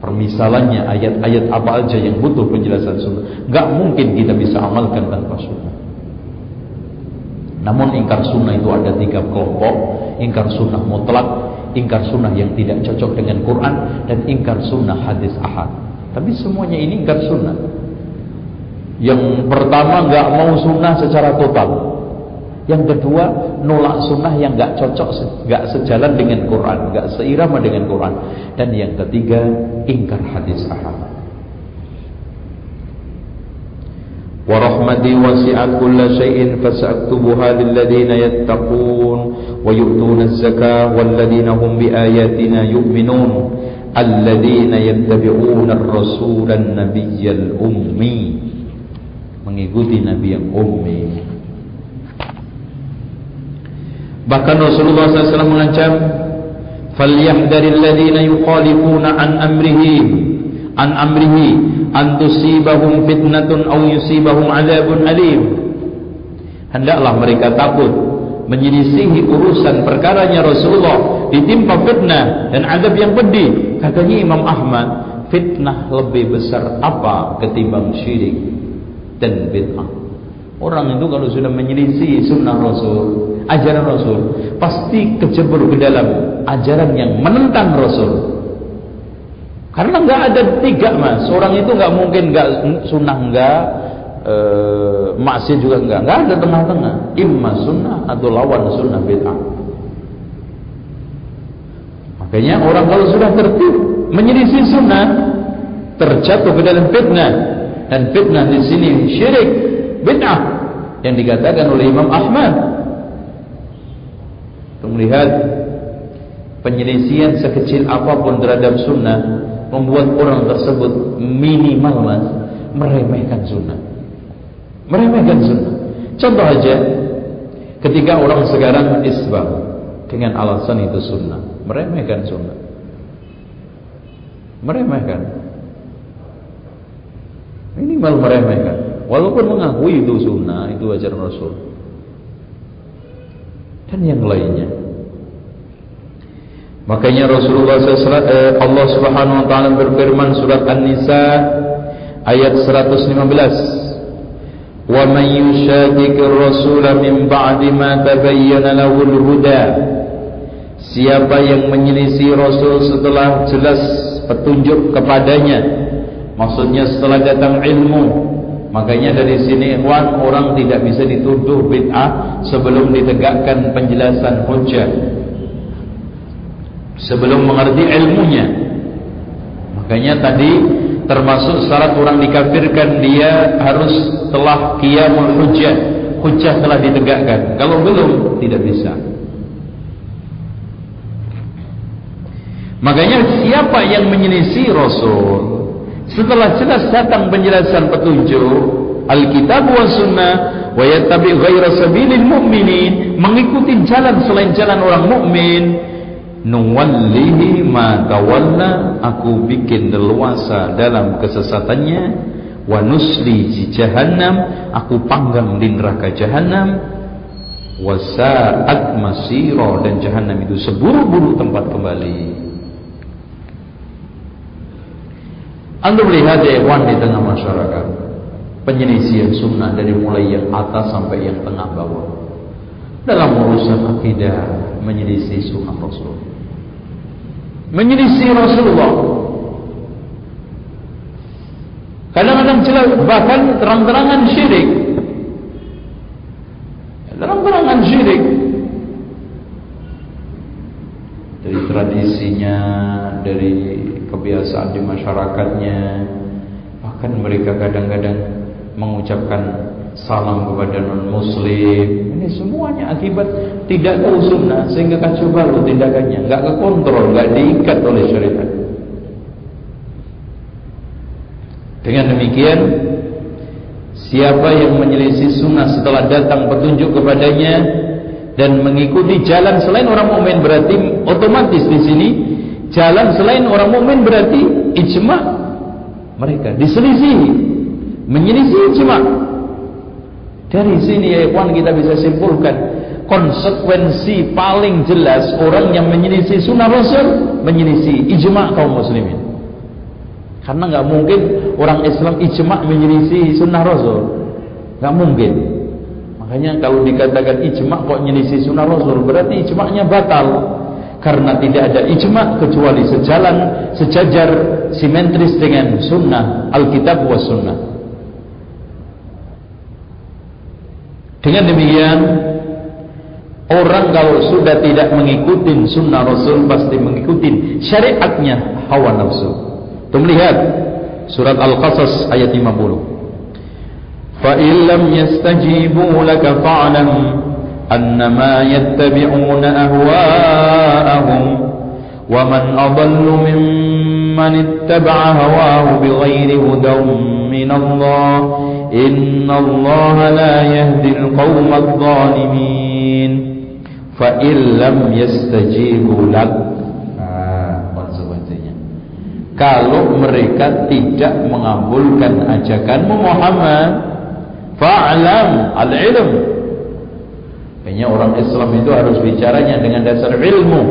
permisalannya 0.00 0.84
ayat-ayat 0.84 1.44
apa 1.48 1.70
aja 1.84 1.96
yang 1.96 2.20
butuh 2.20 2.44
penjelasan 2.48 2.96
sunnah. 3.00 3.24
Gak 3.48 3.66
mungkin 3.72 4.16
kita 4.16 4.32
bisa 4.36 4.60
amalkan 4.60 5.08
tanpa 5.08 5.36
sunnah. 5.40 5.74
Namun 7.64 7.88
ingkar 8.00 8.24
sunnah 8.24 8.56
itu 8.56 8.68
ada 8.68 8.96
tiga 8.96 9.20
kelompok. 9.28 9.74
Ingkar 10.18 10.50
sunnah 10.50 10.82
mutlak, 10.82 11.26
ingkar 11.78 12.02
sunnah 12.10 12.34
yang 12.34 12.50
tidak 12.58 12.82
cocok 12.82 13.12
dengan 13.14 13.38
Quran, 13.46 13.74
dan 14.10 14.18
ingkar 14.26 14.58
sunnah 14.66 14.98
hadis 14.98 15.30
ahad. 15.38 15.70
Tapi 16.10 16.34
semuanya 16.34 16.74
ini 16.74 17.06
ingkar 17.06 17.22
sunnah. 17.28 17.77
Yang 19.03 19.49
pertama 19.51 20.07
nggak 20.07 20.27
mau 20.31 20.51
sunnah 20.61 20.93
secara 20.95 21.35
total. 21.35 21.69
Yang 22.63 22.95
kedua 22.95 23.23
nolak 23.59 24.07
sunnah 24.07 24.31
yang 24.39 24.55
nggak 24.55 24.79
cocok, 24.79 25.09
nggak 25.43 25.63
sejalan 25.75 26.15
dengan 26.15 26.47
Quran, 26.47 26.77
nggak 26.95 27.07
seirama 27.19 27.59
dengan 27.59 27.83
Quran. 27.91 28.13
Dan 28.55 28.71
yang 28.71 28.95
ketiga 28.95 29.43
ingkar 29.89 30.21
hadis 30.23 30.63
ahad. 30.69 31.11
ورحمتي 34.43 35.11
وسعت 35.23 35.71
كل 35.79 35.99
شيء 36.19 36.59
فسأكتبها 36.59 37.47
للذين 37.63 38.11
يتقون 38.11 39.19
ويؤتون 39.63 40.19
الزكاة 40.21 40.99
والذين 40.99 41.47
هم 41.47 41.71
بآياتنا 41.79 42.59
يؤمنون 42.75 43.31
alladzina 43.93 44.81
yattabi'una 44.81 45.77
ar-rasula 45.77 46.57
an-nabiyyal 46.57 47.61
ummi 47.61 48.17
mengikuti 49.48 49.96
nabi 50.04 50.36
yang 50.36 50.44
ummi. 50.52 51.24
Bahkan 54.28 54.56
Rasulullah 54.60 55.08
SAW 55.08 55.48
mengancam 55.48 55.92
falyahdharil 57.00 57.80
ladzina 57.80 58.20
yukhalifuna 58.28 59.16
an 59.16 59.30
amrihi 59.40 59.96
an 60.76 60.90
amrihi 60.92 61.48
an 61.96 62.20
tusibahum 62.20 63.08
fitnatun 63.08 63.64
aw 63.64 63.80
yusibahum 63.88 64.52
adzabun 64.52 65.08
alim. 65.08 65.40
Hendaklah 66.68 67.16
mereka 67.16 67.56
takut 67.56 67.88
menyelisihi 68.52 69.24
urusan 69.24 69.88
perkaranya 69.88 70.44
Rasulullah 70.44 71.32
ditimpa 71.32 71.88
fitnah 71.88 72.52
dan 72.52 72.68
azab 72.68 72.92
yang 73.00 73.16
pedih. 73.16 73.80
Katanya 73.80 74.16
Imam 74.20 74.44
Ahmad, 74.44 74.86
fitnah 75.32 75.88
lebih 75.88 76.36
besar 76.36 76.84
apa 76.84 77.40
ketimbang 77.40 77.96
syirik 78.04 78.67
dan 79.18 79.52
bid'ah? 79.52 79.88
Orang 80.58 80.98
itu 80.98 81.06
kalau 81.06 81.30
sudah 81.30 81.50
menyelisih 81.50 82.26
sunnah 82.26 82.58
Rasul, 82.58 83.30
ajaran 83.46 83.84
Rasul, 83.86 84.18
pasti 84.58 85.14
kecebur 85.22 85.70
ke 85.70 85.76
dalam 85.78 86.06
ajaran 86.50 86.98
yang 86.98 87.22
menentang 87.22 87.78
Rasul. 87.78 88.42
Karena 89.70 90.02
nggak 90.02 90.20
ada 90.34 90.42
tiga 90.58 90.90
mas, 90.98 91.30
orang 91.30 91.62
itu 91.62 91.70
nggak 91.70 91.92
mungkin 91.94 92.34
nggak 92.34 92.48
sunnah 92.90 93.16
nggak, 93.30 93.60
e, 94.26 95.54
juga 95.62 95.78
nggak, 95.78 96.00
nggak 96.02 96.18
ada 96.26 96.34
tengah-tengah. 96.42 96.94
Imma 97.14 97.52
sunnah 97.62 97.98
atau 98.10 98.26
lawan 98.26 98.74
sunnah 98.74 98.98
bid'ah. 98.98 99.38
Makanya 102.18 102.58
orang 102.66 102.90
kalau 102.90 103.06
sudah 103.14 103.30
tertib 103.30 103.74
menyelisih 104.10 104.66
sunnah 104.66 105.06
terjatuh 106.02 106.50
ke 106.50 106.62
dalam 106.66 106.90
fitnah 106.90 107.57
dan 107.88 108.12
fitnah 108.12 108.44
di 108.48 108.58
sini 108.68 108.88
syirik 109.16 109.48
bid'ah 110.04 110.38
yang 111.04 111.14
dikatakan 111.16 111.66
oleh 111.72 111.88
Imam 111.88 112.08
Ahmad. 112.08 112.52
Untuk 114.78 114.94
melihat 114.94 115.28
penyelisihan 116.62 117.34
sekecil 117.40 117.88
apapun 117.90 118.38
terhadap 118.38 118.78
sunnah 118.86 119.18
membuat 119.74 120.14
orang 120.16 120.46
tersebut 120.46 121.18
minimal 121.18 121.96
mas 122.04 122.24
meremehkan 122.72 123.42
sunnah. 123.48 123.78
Meremehkan 124.86 125.38
sunnah. 125.42 125.74
Contoh 126.18 126.46
aja 126.46 126.74
ketika 127.82 128.18
orang 128.18 128.42
sekarang 128.50 129.02
isbah 129.06 129.46
dengan 130.10 130.34
alasan 130.34 130.82
itu 130.88 130.98
sunnah 131.04 131.38
meremehkan 131.68 132.26
sunnah 132.26 132.56
meremehkan 134.64 135.47
ini 137.78 137.94
mal 137.96 138.18
meremehkan. 138.18 139.06
Walaupun 139.08 139.56
mengakui 139.56 140.04
itu 140.04 140.20
sunnah 140.20 140.68
itu 140.68 140.84
ajaran 140.92 141.18
Rasul. 141.18 141.52
Dan 143.88 144.04
yang 144.04 144.20
lainnya. 144.20 144.68
Makanya 146.84 147.28
Rasulullah 147.28 147.80
SAW 147.80 148.28
eh, 148.28 148.52
Allah 148.60 148.86
Subhanahu 148.96 149.44
Wa 149.44 149.46
Taala 149.48 149.68
berfirman 149.76 150.34
surat 150.40 150.64
An-Nisa 150.64 151.24
ayat 152.24 152.64
115 152.64 154.88
wa 154.88 155.04
man 155.04 155.26
yushaqiqir 155.28 156.32
rasul 156.32 156.80
min 156.96 157.28
ba'di 157.28 157.68
ma 157.68 158.00
tabayyana 158.00 158.72
lahu 158.72 159.04
al-huda 159.04 159.62
Siapa 160.88 161.44
yang 161.44 161.68
menyelisih 161.68 162.32
Rasul 162.32 162.80
setelah 162.88 163.44
jelas 163.52 163.76
petunjuk 164.24 164.96
kepadanya 164.96 165.87
Maksudnya 166.38 166.86
setelah 166.86 167.18
datang 167.18 167.58
ilmu 167.58 168.04
Makanya 168.70 169.16
dari 169.16 169.42
sini 169.42 169.80
ikhwan 169.80 170.22
orang 170.22 170.54
tidak 170.54 170.86
bisa 170.86 171.02
dituduh 171.02 171.66
bid'ah 171.66 172.40
Sebelum 172.46 172.94
ditegakkan 172.94 173.74
penjelasan 173.74 174.46
hujah 174.46 174.88
Sebelum 176.98 177.46
mengerti 177.46 177.82
ilmunya. 177.82 178.46
Makanya 179.78 180.18
tadi 180.18 180.50
termasuk 181.06 181.66
syarat 181.66 181.98
orang 181.98 182.22
dikafirkan 182.22 183.02
Dia 183.02 183.58
harus 183.58 183.92
telah 184.30 184.78
qiyamul 184.78 185.42
hujah 185.42 185.74
Hujah 186.18 186.58
telah 186.58 186.78
ditegakkan. 186.82 187.54
Kalau 187.54 187.82
belum 187.86 188.42
tidak 188.42 188.62
bisa. 188.66 188.90
Makanya 192.78 193.42
siapa 193.42 193.82
yang 193.86 194.06
menyelisih 194.06 194.70
Rasul 194.70 195.57
setelah 196.18 196.58
jelas 196.58 196.82
datang 196.90 197.30
penjelasan 197.30 197.86
petunjuk 197.94 198.90
Alkitab 199.06 199.70
wa 199.70 199.86
sunnah 199.86 200.34
wa 200.74 200.84
yattabi 200.84 201.32
ghaira 201.38 201.70
sabilil 201.78 202.26
mu'minin 202.26 203.16
mengikuti 203.16 203.78
jalan 203.86 204.20
selain 204.26 204.50
jalan 204.52 204.82
orang 204.82 205.04
mukmin 205.06 205.62
nuwallihi 206.42 207.62
ma 207.62 208.04
tawalla 208.10 209.00
aku 209.00 209.46
bikin 209.46 209.94
leluasa 209.94 210.74
dalam 210.74 211.22
kesesatannya 211.22 212.02
wa 212.68 212.84
nusli 212.84 213.48
di 213.48 213.62
jahannam 213.72 214.70
aku 214.76 215.08
panggang 215.08 215.56
di 215.56 215.72
neraka 215.72 216.12
jahannam 216.12 216.78
wa 217.78 217.94
sa'at 217.96 218.98
masira 218.98 219.86
dan 219.86 220.02
jahannam 220.02 220.42
itu 220.44 220.58
seburuk-buruk 220.68 221.38
tempat 221.38 221.64
kembali 221.70 222.47
Anda 225.78 226.02
melihat 226.02 226.42
ya 226.42 226.58
di 226.62 226.94
tengah 226.98 227.22
masyarakat. 227.22 227.86
Penyelisihan 228.66 229.32
sunnah 229.32 229.72
dari 229.72 229.94
mulai 229.94 230.28
yang 230.28 230.50
atas 230.52 230.92
sampai 230.92 231.24
yang 231.24 231.40
tengah 231.40 231.64
bawah. 231.72 232.06
Dalam 233.08 233.40
urusan 233.40 233.96
akidah 233.96 234.36
menyelisih 234.84 235.40
sunnah 235.48 235.72
Rasul. 235.78 236.18
Menyelisih 237.72 238.34
Rasulullah. 238.36 238.92
Kadang-kadang 242.12 242.58
jelas 242.66 242.88
bahkan 243.06 243.40
terang-terangan 243.56 244.20
syirik. 244.34 244.68
Terang-terangan 247.16 247.78
syirik 247.86 248.47
dari 251.44 251.58
tradisinya 251.70 252.56
dari 253.22 253.52
kebiasaan 254.10 254.74
di 254.74 254.80
masyarakatnya. 254.82 255.80
Bahkan 256.82 257.10
mereka 257.22 257.54
kadang-kadang 257.58 258.18
mengucapkan 258.78 259.42
salam 259.98 260.46
kepada 260.54 260.78
non 260.78 261.10
muslim 261.10 262.08
ini 262.18 262.26
semuanya 262.34 262.90
akibat 262.94 263.26
tidak 263.70 264.02
tahu 264.02 264.18
sunnah 264.26 264.66
sehingga 264.74 264.98
kacau 264.98 265.30
balau 265.30 265.62
tindakannya. 265.62 266.26
Nggak 266.26 266.42
kekontrol 266.50 267.14
nggak 267.14 267.28
diikat 267.30 267.78
oleh 267.86 268.02
syariat. 268.10 268.48
Dengan 271.86 272.04
demikian 272.10 272.58
siapa 273.94 274.50
yang 274.50 274.82
menyelisih 274.82 275.38
sunnah 275.38 275.70
setelah 275.78 276.10
datang 276.10 276.50
petunjuk 276.50 276.90
kepadanya 276.90 277.54
dan 278.38 278.62
mengikuti 278.62 279.26
jalan 279.26 279.58
selain 279.58 279.90
orang 279.90 280.14
mukmin 280.14 280.38
berarti 280.38 281.02
otomatis 281.02 281.66
di 281.66 281.78
sini 281.82 282.08
jalan 282.70 283.10
selain 283.18 283.42
orang 283.50 283.74
mukmin 283.74 284.06
berarti 284.06 284.40
ijma 284.78 285.16
mereka 286.22 286.54
diselisihi 286.54 287.30
menyelisih 288.08 288.60
ijma. 288.72 288.98
Dari 290.48 290.80
sini 290.80 291.12
ya 291.12 291.28
ikhwan 291.28 291.52
kita 291.52 291.76
bisa 291.76 291.92
simpulkan 292.00 292.56
konsekuensi 293.04 294.32
paling 294.32 294.88
jelas 294.88 295.28
orang 295.36 295.76
yang 295.76 295.92
menyelisih 295.92 296.40
sunnah 296.40 296.72
rasul 296.72 297.36
menyelisih 297.44 298.08
ijma 298.16 298.56
kaum 298.56 298.80
muslimin. 298.80 299.18
Karena 300.46 300.64
nggak 300.72 300.86
mungkin 300.88 301.20
orang 301.60 301.84
Islam 301.84 302.16
ijma 302.22 302.64
menyelisih 302.64 303.36
sunnah 303.36 303.60
rasul. 303.66 303.98
Nggak 304.80 304.94
mungkin 304.96 305.32
makanya 306.28 306.60
kalau 306.60 306.84
dikatakan 306.84 307.40
ijma 307.40 307.88
kok 307.88 308.04
menyelisih 308.04 308.44
sunnah 308.44 308.68
rasul 308.68 309.00
berarti 309.00 309.48
ijma'nya 309.48 309.88
batal. 309.88 310.26
Karena 311.00 311.40
tidak 311.40 311.72
ada 311.72 311.80
ijma 311.88 312.36
kecuali 312.36 312.84
sejalan 312.84 313.36
sejajar 313.72 314.28
simetris 314.76 315.40
dengan 315.40 315.80
sunnah 315.80 316.52
Alkitab 316.52 317.08
was 317.08 317.24
sunnah. 317.24 317.56
Dengan 321.24 321.48
demikian 321.48 321.98
Orang 323.48 323.96
kalau 323.96 324.20
sudah 324.28 324.60
tidak 324.60 324.92
mengikuti 324.92 325.56
sunnah 325.72 326.04
Rasul 326.04 326.44
Pasti 326.44 326.76
mengikuti 326.76 327.56
syariatnya 327.64 328.68
hawa 328.68 328.92
nafsu. 328.92 329.32
Itu 329.88 329.96
melihat 330.04 330.36
Surat 331.08 331.40
Al-Qasas 331.40 332.12
ayat 332.12 332.36
50 332.36 332.97
فَإِنْ 334.22 334.52
لَمْ 334.70 334.82
يَسْتَجِيبُوا 334.94 336.04
لَكَ 336.04 336.24
فَعْلَمْ 336.44 336.88
أَنَّمَا 337.72 338.42
يَتَّبِعُونَ 338.42 339.44
أَهْوَاءَهُمْ 339.44 341.24
وَمَنْ 342.10 342.44
أَضَلُّ 342.58 343.06
مِمَّنِ 343.28 344.32
اتَّبَعَ 344.46 344.98
هَوَاهُ 345.12 345.78
بِغَيْرِ 345.82 346.28
هُدًى 346.40 346.74
مِنَ 347.30 347.50
اللَّهِ 347.52 348.48
إن 348.72 349.30
الله 349.30 350.10
لا 350.10 350.36
يهدي 350.42 350.90
القوم 350.98 351.50
الظالمين 351.56 353.12
فإن 353.96 354.36
لم 354.60 354.76
يستجيبوا 354.92 356.02
لك. 356.12 356.32
konsekuensinya. 357.72 358.52
Kalau 359.38 359.96
mereka 359.96 360.68
tidak 360.68 361.14
mengabulkan 361.32 362.28
ajakanmu 362.28 362.94
Muhammad 363.00 363.70
fa'lam 364.58 365.54
al-ilm. 365.56 366.10
Kayaknya 367.64 367.86
orang 367.86 368.12
Islam 368.18 368.48
itu 368.58 368.70
harus 368.74 368.96
bicaranya 369.00 369.56
dengan 369.62 369.86
dasar 369.86 370.14
ilmu. 370.14 370.62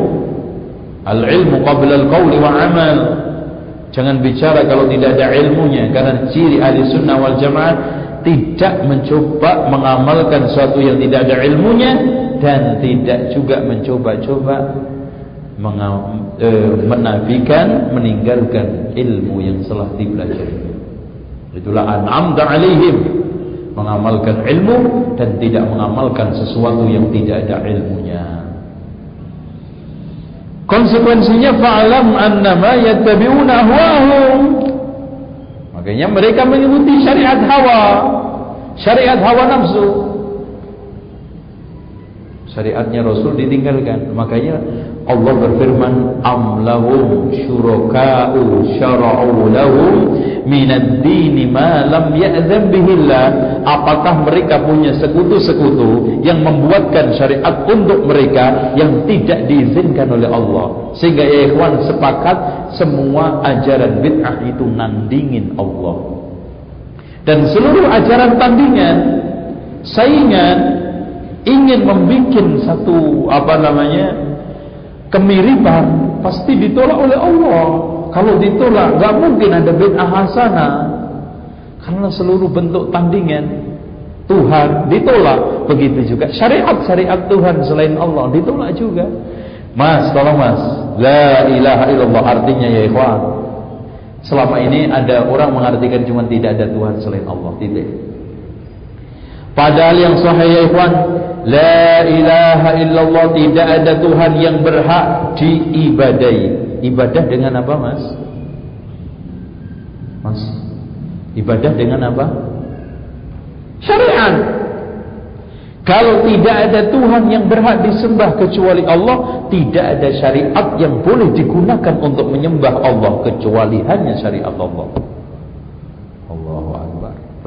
Al-ilmu 1.08 1.64
qabla 1.64 1.94
al-qawli 2.06 2.38
wa 2.40 2.52
amal. 2.52 2.98
Jangan 3.96 4.20
bicara 4.20 4.68
kalau 4.68 4.86
tidak 4.92 5.16
ada 5.16 5.32
ilmunya 5.32 5.88
Karena 5.96 6.28
ciri 6.28 6.60
ahli 6.60 6.86
sunnah 6.92 7.18
wal 7.18 7.40
jamaah 7.40 7.76
Tidak 8.20 8.84
mencoba 8.84 9.72
mengamalkan 9.72 10.52
sesuatu 10.52 10.84
yang 10.84 11.00
tidak 11.00 11.24
ada 11.24 11.36
ilmunya 11.48 11.92
Dan 12.38 12.84
tidak 12.84 13.32
juga 13.32 13.64
mencoba-coba 13.64 14.56
eh, 16.38 16.72
Menafikan, 16.86 17.90
meninggalkan 17.90 18.94
ilmu 18.94 19.42
yang 19.42 19.58
telah 19.66 19.90
dipelajari. 19.98 20.70
Itulah 21.58 21.86
an'amda 21.98 22.46
alaihim 22.46 23.17
Mengamalkan 23.78 24.42
ilmu 24.42 24.78
dan 25.14 25.38
tidak 25.38 25.70
mengamalkan 25.70 26.34
sesuatu 26.34 26.90
yang 26.90 27.14
tidak 27.14 27.46
ada 27.46 27.62
ilmunya 27.70 28.38
Konsekuensinya 30.68 31.56
fa'alam 31.64 32.12
annama 32.12 32.76
yattabi'una 32.76 33.54
ahwahum. 33.64 34.40
Makanya 35.72 36.12
mereka 36.12 36.44
mengikuti 36.44 37.08
syariat 37.08 37.40
hawa, 37.40 37.84
syariat 38.76 39.16
hawa 39.16 39.48
nafsu. 39.48 40.07
Syariatnya 42.58 43.06
Rasul 43.06 43.38
ditinggalkan. 43.38 44.18
Makanya 44.18 44.58
Allah 45.06 45.34
berfirman 45.46 46.26
am 46.26 46.66
lahum 46.66 47.30
syuraka'u 47.30 48.66
syara'u 48.82 49.46
lahum 49.54 50.18
minad 50.50 51.06
dini 51.06 51.46
ma 51.46 51.86
lam 51.86 52.18
ya'zam 52.18 52.74
bihillah. 52.74 53.62
Apakah 53.62 54.26
mereka 54.26 54.66
punya 54.66 54.90
sekutu-sekutu 54.98 56.18
yang 56.26 56.42
membuatkan 56.42 57.14
syariat 57.14 57.62
untuk 57.70 58.10
mereka 58.10 58.74
yang 58.74 59.06
tidak 59.06 59.46
diizinkan 59.46 60.18
oleh 60.18 60.26
Allah? 60.26 60.98
Sehingga 60.98 61.30
ya 61.30 61.54
ikhwan 61.54 61.86
sepakat 61.86 62.38
semua 62.74 63.38
ajaran 63.46 64.02
bid'ah 64.02 64.50
itu 64.50 64.66
nandingin 64.66 65.54
Allah. 65.62 66.26
Dan 67.22 67.46
seluruh 67.54 67.86
ajaran 67.86 68.34
tandingan 68.42 68.98
saingan 69.86 70.58
ingin 71.48 71.88
membuat 71.88 72.60
satu 72.68 73.32
apa 73.32 73.56
namanya 73.56 74.08
kemiripan 75.08 76.20
pasti 76.20 76.60
ditolak 76.60 76.98
oleh 77.00 77.18
Allah. 77.18 77.66
Kalau 78.08 78.40
ditolak, 78.40 78.98
nggak 78.98 79.14
mungkin 79.20 79.50
ada 79.52 79.72
bid'ah 79.76 80.10
hasanah. 80.10 80.74
Karena 81.84 82.08
seluruh 82.12 82.52
bentuk 82.52 82.92
tandingan 82.92 83.78
Tuhan 84.28 84.92
ditolak. 84.92 85.70
Begitu 85.72 86.16
juga 86.16 86.32
syariat-syariat 86.32 87.32
Tuhan 87.32 87.64
selain 87.64 87.96
Allah 87.96 88.32
ditolak 88.32 88.76
juga. 88.76 89.08
Mas, 89.78 90.10
tolong 90.12 90.36
mas. 90.36 90.62
La 90.98 91.46
ilaha 91.48 91.86
illallah 91.94 92.24
artinya 92.26 92.68
ya 92.68 92.90
ikhwan. 92.90 93.20
Selama 94.26 94.58
ini 94.60 94.90
ada 94.90 95.30
orang 95.30 95.54
mengartikan 95.54 96.02
cuma 96.04 96.26
tidak 96.26 96.58
ada 96.58 96.66
Tuhan 96.68 97.00
selain 97.00 97.24
Allah. 97.30 97.52
Tidak. 97.62 97.88
Padahal 99.54 99.96
yang 99.96 100.16
sahih 100.18 100.50
ya 100.50 100.62
ikhwan 100.66 100.92
La 101.48 102.04
ilaha 102.04 102.76
illallah 102.76 103.26
Tidak 103.32 103.68
ada 103.82 103.92
Tuhan 104.04 104.32
yang 104.36 104.60
berhak 104.60 105.40
diibadai 105.40 106.40
Ibadah 106.84 107.24
dengan 107.32 107.56
apa 107.64 107.74
mas? 107.80 108.02
Mas 110.28 110.42
Ibadah 111.40 111.72
dengan 111.80 112.04
apa? 112.12 112.26
Syariat 113.80 114.36
Kalau 115.88 116.28
tidak 116.28 116.58
ada 116.68 116.92
Tuhan 116.92 117.24
yang 117.32 117.48
berhak 117.48 117.80
disembah 117.80 118.36
kecuali 118.36 118.84
Allah 118.84 119.48
Tidak 119.48 119.86
ada 119.98 120.10
syariat 120.20 120.76
yang 120.76 121.00
boleh 121.00 121.32
digunakan 121.32 121.96
untuk 122.04 122.28
menyembah 122.28 122.76
Allah 122.84 123.24
Kecuali 123.24 123.80
hanya 123.88 124.20
syariat 124.20 124.52
Allah 124.52 125.16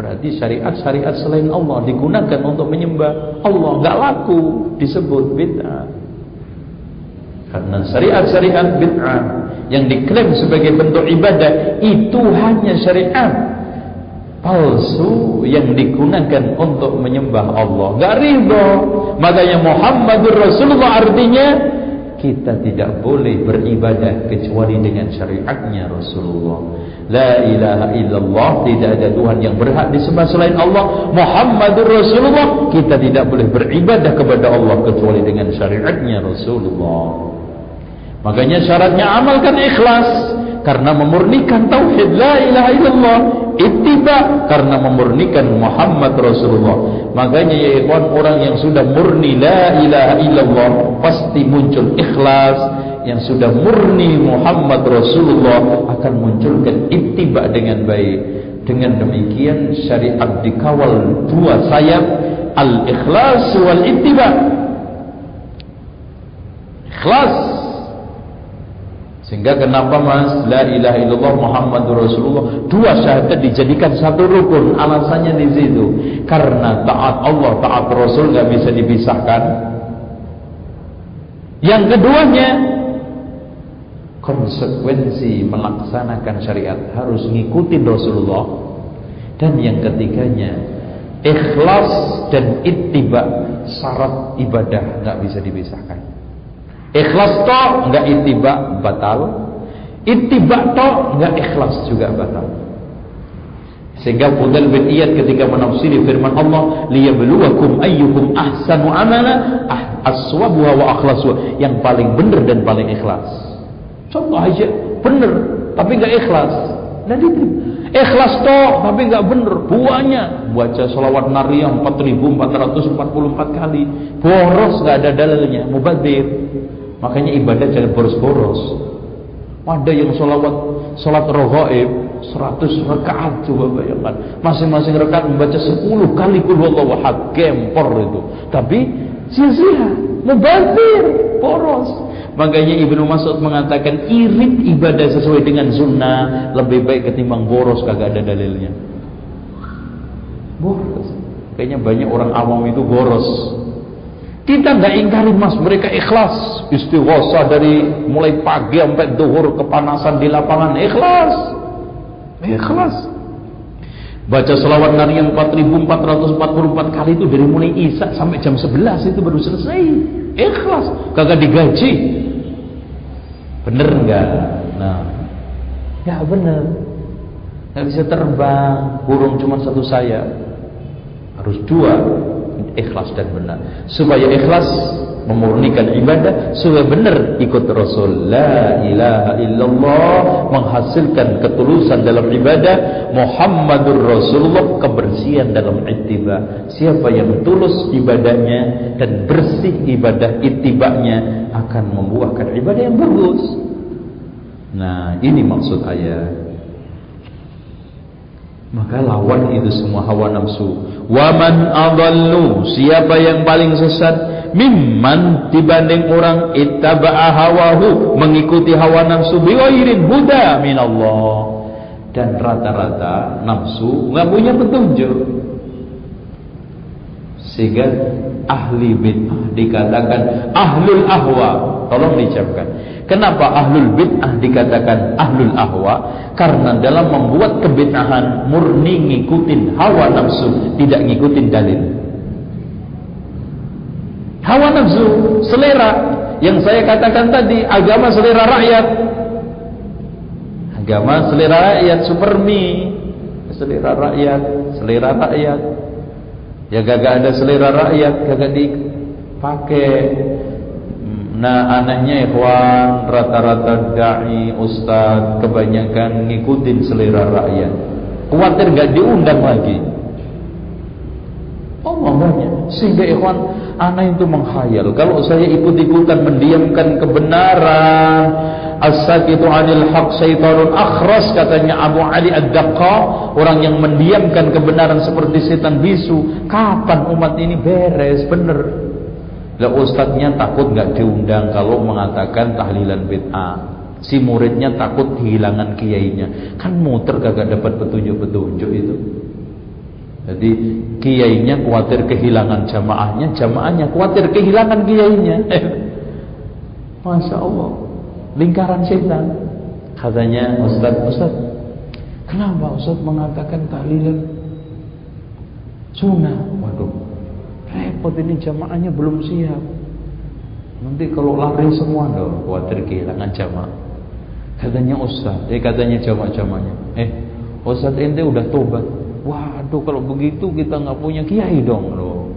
Berarti 0.01 0.33
syariat-syariat 0.41 1.13
selain 1.21 1.53
Allah 1.53 1.85
digunakan 1.85 2.41
untuk 2.41 2.73
menyembah 2.73 3.45
Allah 3.45 3.73
nggak 3.85 3.97
laku 4.01 4.41
disebut 4.81 5.37
bid'ah. 5.37 5.85
Karena 7.53 7.85
syariat-syariat 7.85 8.81
bid'ah 8.81 9.21
yang 9.69 9.93
diklaim 9.93 10.33
sebagai 10.41 10.73
bentuk 10.73 11.05
ibadah 11.05 11.85
itu 11.85 12.21
hanya 12.33 12.81
syariat 12.81 13.33
palsu 14.41 15.45
yang 15.45 15.77
digunakan 15.77 16.57
untuk 16.57 16.97
menyembah 16.97 17.61
Allah. 17.61 17.89
Gak 18.01 18.15
ridho. 18.25 18.69
Makanya 19.21 19.61
Muhammadur 19.61 20.33
Rasulullah 20.33 21.05
artinya 21.05 21.47
kita 22.21 22.61
tidak 22.61 23.01
boleh 23.01 23.43
beribadah 23.43 24.29
kecuali 24.29 24.77
dengan 24.77 25.09
syariatnya 25.09 25.89
Rasulullah. 25.89 26.61
La 27.11 27.43
ilaha 27.43 27.91
illallah, 27.97 28.51
tidak 28.71 28.91
ada 29.01 29.09
Tuhan 29.11 29.43
yang 29.43 29.59
berhak 29.59 29.91
disembah 29.91 30.31
selain 30.31 30.55
Allah. 30.55 31.11
Muhammadur 31.11 31.89
Rasulullah, 31.91 32.71
kita 32.71 33.01
tidak 33.01 33.27
boleh 33.27 33.51
beribadah 33.51 34.15
kepada 34.15 34.47
Allah 34.53 34.79
kecuali 34.87 35.25
dengan 35.27 35.51
syariatnya 35.51 36.23
Rasulullah. 36.23 37.35
Makanya 38.21 38.63
syaratnya 38.63 39.07
amalkan 39.17 39.57
ikhlas 39.57 40.09
karena 40.61 40.93
memurnikan 40.93 41.73
tauhid 41.73 42.15
la 42.15 42.37
ilaha 42.47 42.71
illallah 42.77 43.19
ittiba 43.61 44.49
karena 44.49 44.81
memurnikan 44.81 45.61
Muhammad 45.61 46.17
Rasulullah. 46.17 47.13
Makanya 47.13 47.53
ya 47.53 47.71
ikhwan 47.85 48.09
orang 48.09 48.37
yang 48.41 48.57
sudah 48.57 48.81
murni 48.89 49.37
la 49.37 49.85
ilaha 49.85 50.15
illallah 50.25 50.71
pasti 51.05 51.45
muncul 51.45 51.93
ikhlas. 52.01 52.59
Yang 53.01 53.33
sudah 53.33 53.49
murni 53.53 54.21
Muhammad 54.21 54.85
Rasulullah 54.85 55.89
akan 55.89 56.13
munculkan 56.17 56.89
ittiba 56.89 57.49
dengan 57.53 57.85
baik. 57.85 58.19
Dengan 58.65 59.01
demikian 59.01 59.73
syariat 59.89 60.45
dikawal 60.45 61.27
dua 61.29 61.65
sayap 61.69 62.05
al-ikhlas 62.55 63.57
wal 63.57 63.83
ittiba 63.89 64.29
ikhlas 66.93 67.60
Sehingga 69.31 69.55
kenapa 69.55 70.03
mas? 70.03 70.43
La 70.51 70.67
ilaha 70.67 70.99
illallah 70.99 71.35
Muhammadur 71.39 72.03
Rasulullah. 72.03 72.67
Dua 72.67 72.99
syahadat 72.99 73.39
dijadikan 73.39 73.95
satu 73.95 74.27
rukun. 74.27 74.75
Alasannya 74.75 75.39
di 75.39 75.49
situ. 75.55 75.85
Karena 76.27 76.83
taat 76.83 77.23
Allah, 77.23 77.63
taat 77.63 77.87
Rasul 77.95 78.35
gak 78.35 78.51
bisa 78.51 78.75
dipisahkan. 78.75 79.43
Yang 81.63 81.83
keduanya 81.95 82.49
Konsekuensi 84.21 85.45
melaksanakan 85.49 86.37
syariat 86.45 86.77
Harus 86.93 87.25
ngikutin 87.31 87.83
Rasulullah. 87.87 88.45
Dan 89.39 89.63
yang 89.63 89.79
ketiganya 89.79 90.59
Ikhlas 91.23 91.93
dan 92.35 92.67
ittiba 92.67 93.23
Syarat 93.71 94.43
ibadah 94.43 95.07
gak 95.07 95.17
bisa 95.23 95.39
dipisahkan 95.39 96.20
Ikhlas 96.91 97.33
toh 97.47 97.71
enggak 97.87 98.05
ittiba 98.11 98.83
batal. 98.83 99.19
Ittiba 100.03 100.75
toh 100.75 101.15
enggak 101.19 101.33
ikhlas 101.39 101.75
juga 101.87 102.11
batal. 102.11 102.47
Sehingga 104.01 104.33
Fudal 104.41 104.73
bin 104.73 104.89
Iyad 104.89 105.13
ketika 105.13 105.45
menafsiri 105.45 106.01
firman 106.09 106.33
Allah, 106.33 106.89
liyabluwakum 106.89 107.85
ayyukum 107.85 108.33
ahsanu 108.33 108.89
amala 108.89 109.67
ah, 109.69 109.83
aswabuha 110.09 110.73
wa 110.73 110.87
akhlasuha, 110.97 111.61
yang 111.61 111.85
paling 111.85 112.17
benar 112.17 112.41
dan 112.49 112.65
paling 112.65 112.89
ikhlas. 112.89 113.29
Contoh 114.09 114.41
aja, 114.41 114.67
benar 115.05 115.61
tapi 115.77 116.01
enggak 116.01 116.13
ikhlas. 116.25 116.53
Dan 117.07 117.19
itu 117.21 117.45
ikhlas 117.93 118.35
toh 118.41 118.71
tapi 118.89 119.01
enggak 119.07 119.25
benar, 119.29 119.55
buahnya 119.69 120.23
baca 120.57 120.85
salawat 120.91 121.27
nariyah 121.29 121.71
4444 121.85 123.59
kali, 123.61 123.83
boros 124.19 124.75
enggak 124.81 124.97
ada 125.05 125.11
dalilnya, 125.13 125.69
mubadzir. 125.69 126.25
Makanya 127.01 127.33
ibadah 127.41 127.67
jangan 127.73 127.91
boros-boros. 127.97 128.61
Ada 129.65 129.93
yang 129.93 130.13
sholawat, 130.17 130.55
sholat 131.01 131.27
rohaib 131.29 131.91
100 132.21 132.85
rakaat 132.85 133.49
coba 133.49 133.81
bayangkan. 133.81 134.15
Masing-masing 134.45 134.95
rakaat 135.01 135.25
membaca 135.29 135.57
10 135.57 136.13
kali 136.17 136.39
kul 136.45 136.57
wallahu 136.61 137.01
ahad, 137.01 137.33
gempor 137.33 137.89
itu. 138.05 138.21
Tapi 138.53 138.79
sia-sia, 139.33 139.89
mubazir, 140.25 141.05
boros. 141.41 141.89
Makanya 142.37 142.75
Ibnu 142.89 143.05
Mas'ud 143.05 143.43
mengatakan 143.43 144.09
irit 144.09 144.65
ibadah 144.77 145.09
sesuai 145.13 145.45
dengan 145.45 145.69
sunnah 145.75 146.53
lebih 146.57 146.89
baik 146.89 147.13
ketimbang 147.13 147.45
boros 147.45 147.85
kagak 147.85 148.17
ada 148.17 148.23
dalilnya. 148.23 148.71
Boros. 150.61 151.09
Kayaknya 151.57 151.79
banyak 151.81 152.09
orang 152.09 152.31
awam 152.33 152.65
itu 152.69 152.81
boros. 152.81 153.29
Kita 154.51 154.75
nggak 154.75 154.95
ingkari 154.99 155.31
mas, 155.31 155.55
mereka 155.63 155.87
ikhlas 155.87 156.67
istighosa 156.75 157.47
dari 157.47 157.87
mulai 158.11 158.43
pagi 158.43 158.83
sampai 158.83 159.15
duhur 159.15 159.55
kepanasan 159.55 160.19
di 160.19 160.27
lapangan 160.27 160.75
ikhlas, 160.75 161.35
ikhlas. 162.43 162.95
Baca 164.27 164.51
selawat 164.51 164.99
Nabi 164.99 165.23
yang 165.23 165.31
4444 165.39 166.99
kali 166.99 167.15
itu 167.15 167.31
dari 167.31 167.47
mulai 167.47 167.71
Isya 167.79 168.19
sampai 168.19 168.43
jam 168.43 168.59
11 168.59 169.15
itu 169.15 169.23
baru 169.23 169.39
selesai. 169.39 169.79
Ikhlas, 170.35 170.87
kagak 171.15 171.39
digaji. 171.47 171.91
Bener 173.71 173.87
nggak? 173.87 174.27
Nah, 174.83 174.99
ya 176.11 176.27
bener. 176.27 176.63
Nggak 177.71 177.85
bisa 177.87 178.03
terbang, 178.03 178.99
burung 179.07 179.39
cuma 179.39 179.63
satu 179.63 179.79
sayap. 179.87 180.27
Harus 181.39 181.63
dua 181.71 181.95
ikhlas 182.77 183.13
dan 183.17 183.29
benar. 183.33 183.59
Supaya 183.91 184.27
ikhlas 184.31 184.67
memurnikan 185.31 185.95
ibadah 185.95 186.57
supaya 186.59 186.85
benar 186.91 187.39
ikut 187.39 187.65
Rasul 187.71 188.31
la 188.31 188.83
ilaha 188.83 189.33
illallah 189.39 190.51
menghasilkan 190.51 191.39
ketulusan 191.45 192.03
dalam 192.03 192.27
ibadah 192.35 193.09
Muhammadur 193.15 194.01
Rasulullah 194.01 194.81
kebersihan 194.83 195.55
dalam 195.55 195.87
ittiba 195.87 196.67
siapa 196.75 197.15
yang 197.15 197.47
tulus 197.47 197.95
ibadahnya 197.95 198.97
dan 198.99 199.31
bersih 199.31 199.87
ibadah 199.87 200.43
ittibanya 200.43 201.51
akan 201.55 201.85
membuahkan 201.95 202.57
ibadah 202.59 202.83
yang 202.83 202.97
bagus 202.99 203.43
nah 204.75 205.19
ini 205.23 205.43
maksud 205.47 205.83
ayat 205.87 206.41
maka 208.71 209.03
lawan 209.03 209.51
itu 209.51 209.67
semua 209.83 210.07
hawa 210.07 210.31
nafsu. 210.31 210.90
Waman 211.11 211.75
adallu, 211.75 212.63
siapa 212.71 213.19
yang 213.19 213.43
paling 213.43 213.75
sesat? 213.75 214.15
Mimman 214.55 215.51
dibanding 215.51 216.07
orang 216.07 216.55
ittaba'a 216.55 217.35
hawahu, 217.35 218.15
mengikuti 218.15 218.75
hawa 218.79 219.03
nafsu 219.07 219.43
biwairin 219.43 220.07
huda 220.07 220.63
minallah. 220.63 221.67
Dan 222.15 222.39
rata-rata 222.39 223.43
nafsu 223.43 224.11
nggak 224.15 224.27
punya 224.31 224.53
petunjuk. 224.55 225.19
Sehingga 227.59 227.87
ahli 228.47 228.95
bid'ah 228.95 229.51
dikatakan 229.55 230.21
ahlul 230.55 231.07
ahwa. 231.11 231.51
Tolong 231.91 232.23
diucapkan. 232.23 232.67
Kenapa 233.11 233.51
ahlul 233.51 233.99
bid'ah 233.99 234.39
dikatakan 234.39 235.19
ahlul 235.19 235.55
ahwa? 235.59 235.95
Karena 236.39 236.79
dalam 236.79 237.11
membuat 237.11 237.61
kebid'ahan 237.61 238.49
murni 238.49 238.97
ngikutin 238.97 239.77
hawa 239.77 240.09
nafsu, 240.15 240.79
tidak 240.81 241.05
ngikutin 241.05 241.47
dalil. 241.51 241.81
Hawa 244.41 244.73
nafsu, 244.73 245.07
selera 245.45 245.91
yang 246.41 246.65
saya 246.65 246.81
katakan 246.89 247.29
tadi, 247.29 247.61
agama 247.69 248.09
selera 248.09 248.49
rakyat. 248.49 248.87
Agama 250.81 251.29
selera 251.29 251.59
rakyat, 251.77 251.99
supermi, 252.09 252.65
selera 253.53 253.93
rakyat, 253.93 254.43
selera 254.81 255.13
rakyat. 255.13 255.61
Ya 256.73 256.81
gagak 256.87 257.13
ada 257.21 257.31
selera 257.37 257.69
rakyat, 257.75 258.15
gagak 258.25 258.51
dipakai 258.57 259.93
Nah 261.41 261.81
anaknya 261.81 262.29
ikhwan 262.29 263.09
rata-rata 263.09 263.97
da'i, 263.97 264.53
ustad 264.61 265.41
kebanyakan 265.41 266.29
ngikutin 266.29 266.85
selera 266.85 267.25
rakyat. 267.33 267.73
Khawatir 268.29 268.67
gak 268.77 268.93
diundang 268.93 269.41
lagi. 269.41 269.81
Oh 271.81 271.97
banyak. 271.97 272.69
Sehingga 272.77 273.09
ikhwan 273.09 273.41
anak 273.81 274.21
itu 274.21 274.29
menghayal. 274.29 274.93
Kalau 274.93 275.25
saya 275.25 275.49
ikut-ikutan 275.49 276.21
mendiamkan 276.29 277.01
kebenaran. 277.01 278.25
As-sakitu 278.81 279.45
anil 279.45 279.93
haq 279.93 280.17
syaitanun 280.17 280.73
akhras 280.73 281.37
katanya 281.37 281.89
Abu 281.89 282.05
Ali 282.05 282.33
Ad-Daqqa. 282.33 282.97
Orang 283.33 283.65
yang 283.65 283.81
mendiamkan 283.81 284.53
kebenaran 284.53 285.01
seperti 285.05 285.41
setan 285.49 285.81
bisu. 285.81 286.49
Kapan 286.53 287.09
umat 287.17 287.41
ini 287.41 287.57
beres? 287.57 288.29
Bener. 288.29 288.90
Lah 289.61 289.71
ustadznya 289.77 290.41
takut 290.41 290.73
nggak 290.73 290.97
diundang 290.97 291.53
kalau 291.53 291.85
mengatakan 291.85 292.57
tahlilan 292.57 293.05
bid'ah. 293.05 293.57
Si 294.01 294.17
muridnya 294.17 294.73
takut 294.81 295.21
kehilangan 295.21 295.77
kiainya. 295.77 296.57
Kan 296.57 296.81
muter 296.81 297.21
kagak 297.21 297.53
dapat 297.53 297.77
petunjuk-petunjuk 297.77 298.71
itu. 298.73 298.95
Jadi 300.25 300.51
kiainya 301.05 301.61
khawatir 301.61 302.09
kehilangan 302.09 302.65
jamaahnya, 302.73 303.37
jamaahnya 303.37 303.93
khawatir 303.93 304.33
kehilangan 304.33 304.89
kiainya. 304.89 305.37
Masya 307.05 307.37
Allah, 307.37 307.71
lingkaran 308.41 308.81
setan. 308.89 309.25
Katanya 310.01 310.57
Ustaz, 310.65 310.97
Ustaz, 311.05 311.33
kenapa 312.25 312.73
Ustaz 312.81 312.97
mengatakan 313.05 313.69
tahlilan 313.69 314.25
sunnah? 315.93 316.60
Repot 318.01 318.17
ini 318.17 318.41
jamaahnya 318.41 318.89
belum 318.97 319.21
siap. 319.21 319.61
Nanti 320.81 321.13
kalau 321.13 321.37
lari 321.37 321.69
semua 321.77 322.09
dong, 322.09 322.49
khawatir 322.49 322.81
kehilangan 322.89 323.29
jamaah. 323.37 323.73
Katanya 324.57 324.97
Ustaz, 324.97 325.45
eh 325.53 325.61
katanya 325.61 326.01
jamaah-jamaahnya, 326.01 326.97
eh 326.97 327.09
Ustaz 327.61 327.93
ente 328.01 328.25
udah 328.25 328.49
tobat. 328.49 328.81
Waduh 329.21 329.85
kalau 329.85 330.01
begitu 330.01 330.49
kita 330.49 330.81
nggak 330.81 330.97
punya 330.97 331.29
kiai 331.29 331.61
dong 331.61 331.93
loh. 331.93 332.33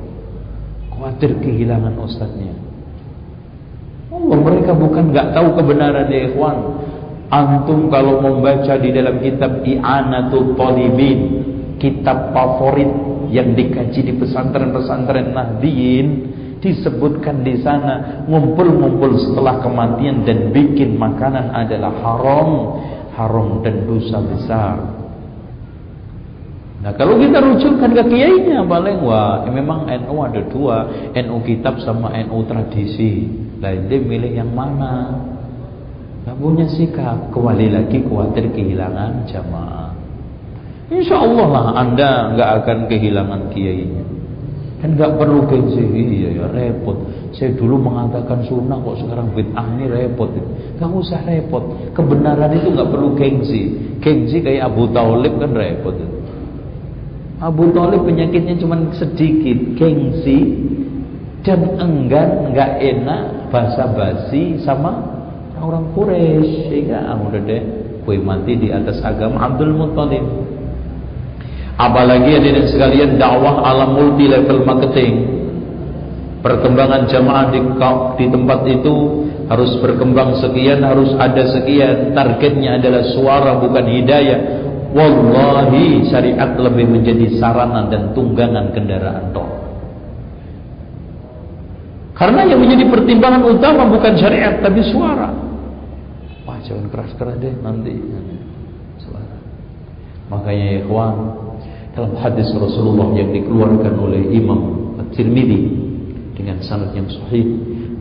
Khawatir 0.91 1.31
kehilangan 1.39 1.95
ustadznya. 1.95 2.51
Oh, 4.11 4.35
mereka 4.35 4.75
bukan 4.75 5.15
nggak 5.15 5.31
tahu 5.31 5.63
kebenaran 5.63 6.11
ya 6.11 6.27
ikhwan. 6.27 6.59
Antum 7.31 7.87
kalau 7.87 8.19
membaca 8.19 8.75
di 8.83 8.91
dalam 8.91 9.23
kitab 9.23 9.63
I'anatul 9.63 10.59
Talibin, 10.59 11.19
kitab 11.79 12.35
favorit 12.35 13.12
yang 13.29 13.53
dikaji 13.53 13.99
di 14.01 14.13
pesantren-pesantren 14.17 15.31
Nahdiyin, 15.31 16.07
disebutkan 16.63 17.43
di 17.43 17.59
sana 17.59 18.23
ngumpul-ngumpul 18.23 19.19
setelah 19.19 19.59
kematian 19.59 20.23
dan 20.23 20.55
bikin 20.55 20.95
makanan 20.95 21.51
adalah 21.51 21.91
haram, 21.99 22.49
haram 23.13 23.59
dan 23.59 23.83
dosa 23.83 24.17
besar. 24.23 24.75
Nah 26.83 26.91
kalau 26.99 27.15
kita 27.15 27.39
rujukkan 27.39 27.95
ke 27.95 28.03
kiainya 28.11 28.59
paling 28.67 28.99
wah 29.07 29.43
memang 29.47 29.87
NU 29.87 30.19
ada 30.19 30.43
dua 30.51 30.77
NU 31.15 31.37
kitab 31.47 31.79
sama 31.79 32.11
NU 32.27 32.43
tradisi. 32.43 33.27
Nah 33.59 33.71
dia 33.87 33.99
milih 34.03 34.31
yang 34.35 34.51
mana? 34.51 35.15
Gak 36.23 36.39
punya 36.39 36.67
sikap 36.71 37.31
kembali 37.35 37.67
lagi 37.71 37.99
khawatir 38.03 38.51
kehilangan 38.55 39.27
jamaah. 39.27 39.82
Insya 40.93 41.17
Allah 41.17 41.47
lah 41.49 41.65
anda 41.81 42.09
nggak 42.37 42.49
akan 42.61 42.77
kehilangan 42.85 43.41
kiainya. 43.49 44.05
Dan 44.83 44.99
nggak 44.99 45.15
perlu 45.15 45.47
gengsi, 45.47 45.79
iya 45.79 46.43
ya 46.43 46.45
repot. 46.51 46.99
Saya 47.31 47.55
dulu 47.55 47.87
mengatakan 47.87 48.43
sunnah 48.43 48.77
kok 48.83 48.99
sekarang 48.99 49.31
bid'ah 49.31 49.63
ini 49.79 49.87
repot. 49.87 50.27
Gak 50.75 50.91
usah 50.91 51.23
repot. 51.23 51.63
Kebenaran 51.95 52.51
itu 52.51 52.67
nggak 52.67 52.91
perlu 52.91 53.15
gengsi. 53.15 53.73
Gengsi 54.03 54.43
kayak 54.43 54.69
Abu 54.69 54.91
Talib 54.91 55.39
kan 55.39 55.55
repot. 55.55 55.95
Abu 57.39 57.71
Talib 57.71 58.05
penyakitnya 58.05 58.59
cuma 58.59 58.75
sedikit, 58.91 59.79
gengsi 59.79 60.61
dan 61.47 61.79
enggan, 61.79 62.51
nggak 62.51 62.71
enak 62.83 63.23
basa-basi 63.55 64.61
sama 64.67 64.99
orang 65.63 65.95
Quraisy. 65.95 66.69
Sehingga 66.69 67.07
ah 67.07 67.17
udah 67.23 67.39
deh, 67.39 67.63
kue 68.03 68.19
mati 68.19 68.59
di 68.59 68.67
atas 68.67 68.99
agama 68.99 69.47
Abdul 69.47 69.73
Muttalib. 69.73 70.52
Apalagi 71.73 72.37
ada 72.37 72.69
sekalian 72.69 73.17
dakwah 73.17 73.65
alam 73.65 73.97
multi 73.97 74.29
level 74.29 74.61
marketing. 74.61 75.13
Perkembangan 76.43 77.07
jamaah 77.07 77.49
di, 77.49 77.59
di 78.19 78.25
tempat 78.29 78.59
itu 78.67 78.95
harus 79.47 79.71
berkembang 79.79 80.37
sekian, 80.37 80.85
harus 80.85 81.15
ada 81.17 81.49
sekian. 81.49 82.13
Targetnya 82.13 82.77
adalah 82.77 83.03
suara 83.15 83.57
bukan 83.57 83.85
hidayah. 83.89 84.39
Wallahi 84.93 86.05
syariat 86.05 86.53
lebih 86.53 86.85
menjadi 86.85 87.41
sarana 87.41 87.89
dan 87.89 88.13
tunggangan 88.13 88.69
kendaraan 88.77 89.33
tol. 89.33 89.49
Karena 92.13 92.45
yang 92.45 92.61
menjadi 92.61 92.85
pertimbangan 92.93 93.41
utama 93.41 93.89
bukan 93.89 94.13
syariat 94.13 94.61
tapi 94.61 94.85
suara. 94.85 95.33
Wah 96.45 96.61
jangan 96.61 96.85
keras-keras 96.93 97.41
deh 97.41 97.55
nanti. 97.65 97.97
Suara. 99.01 99.37
Makanya 100.29 100.65
ya 100.77 100.79
ikhwan 100.85 101.42
dalam 101.93 102.17
hadis 102.17 102.49
Rasulullah 102.57 103.13
yang 103.13 103.29
dikeluarkan 103.29 103.93
oleh 104.01 104.33
Imam 104.33 104.93
At-Tirmidzi 104.97 105.61
dengan 106.33 106.57
sanad 106.65 106.89
yang 106.97 107.05
sahih 107.05 107.45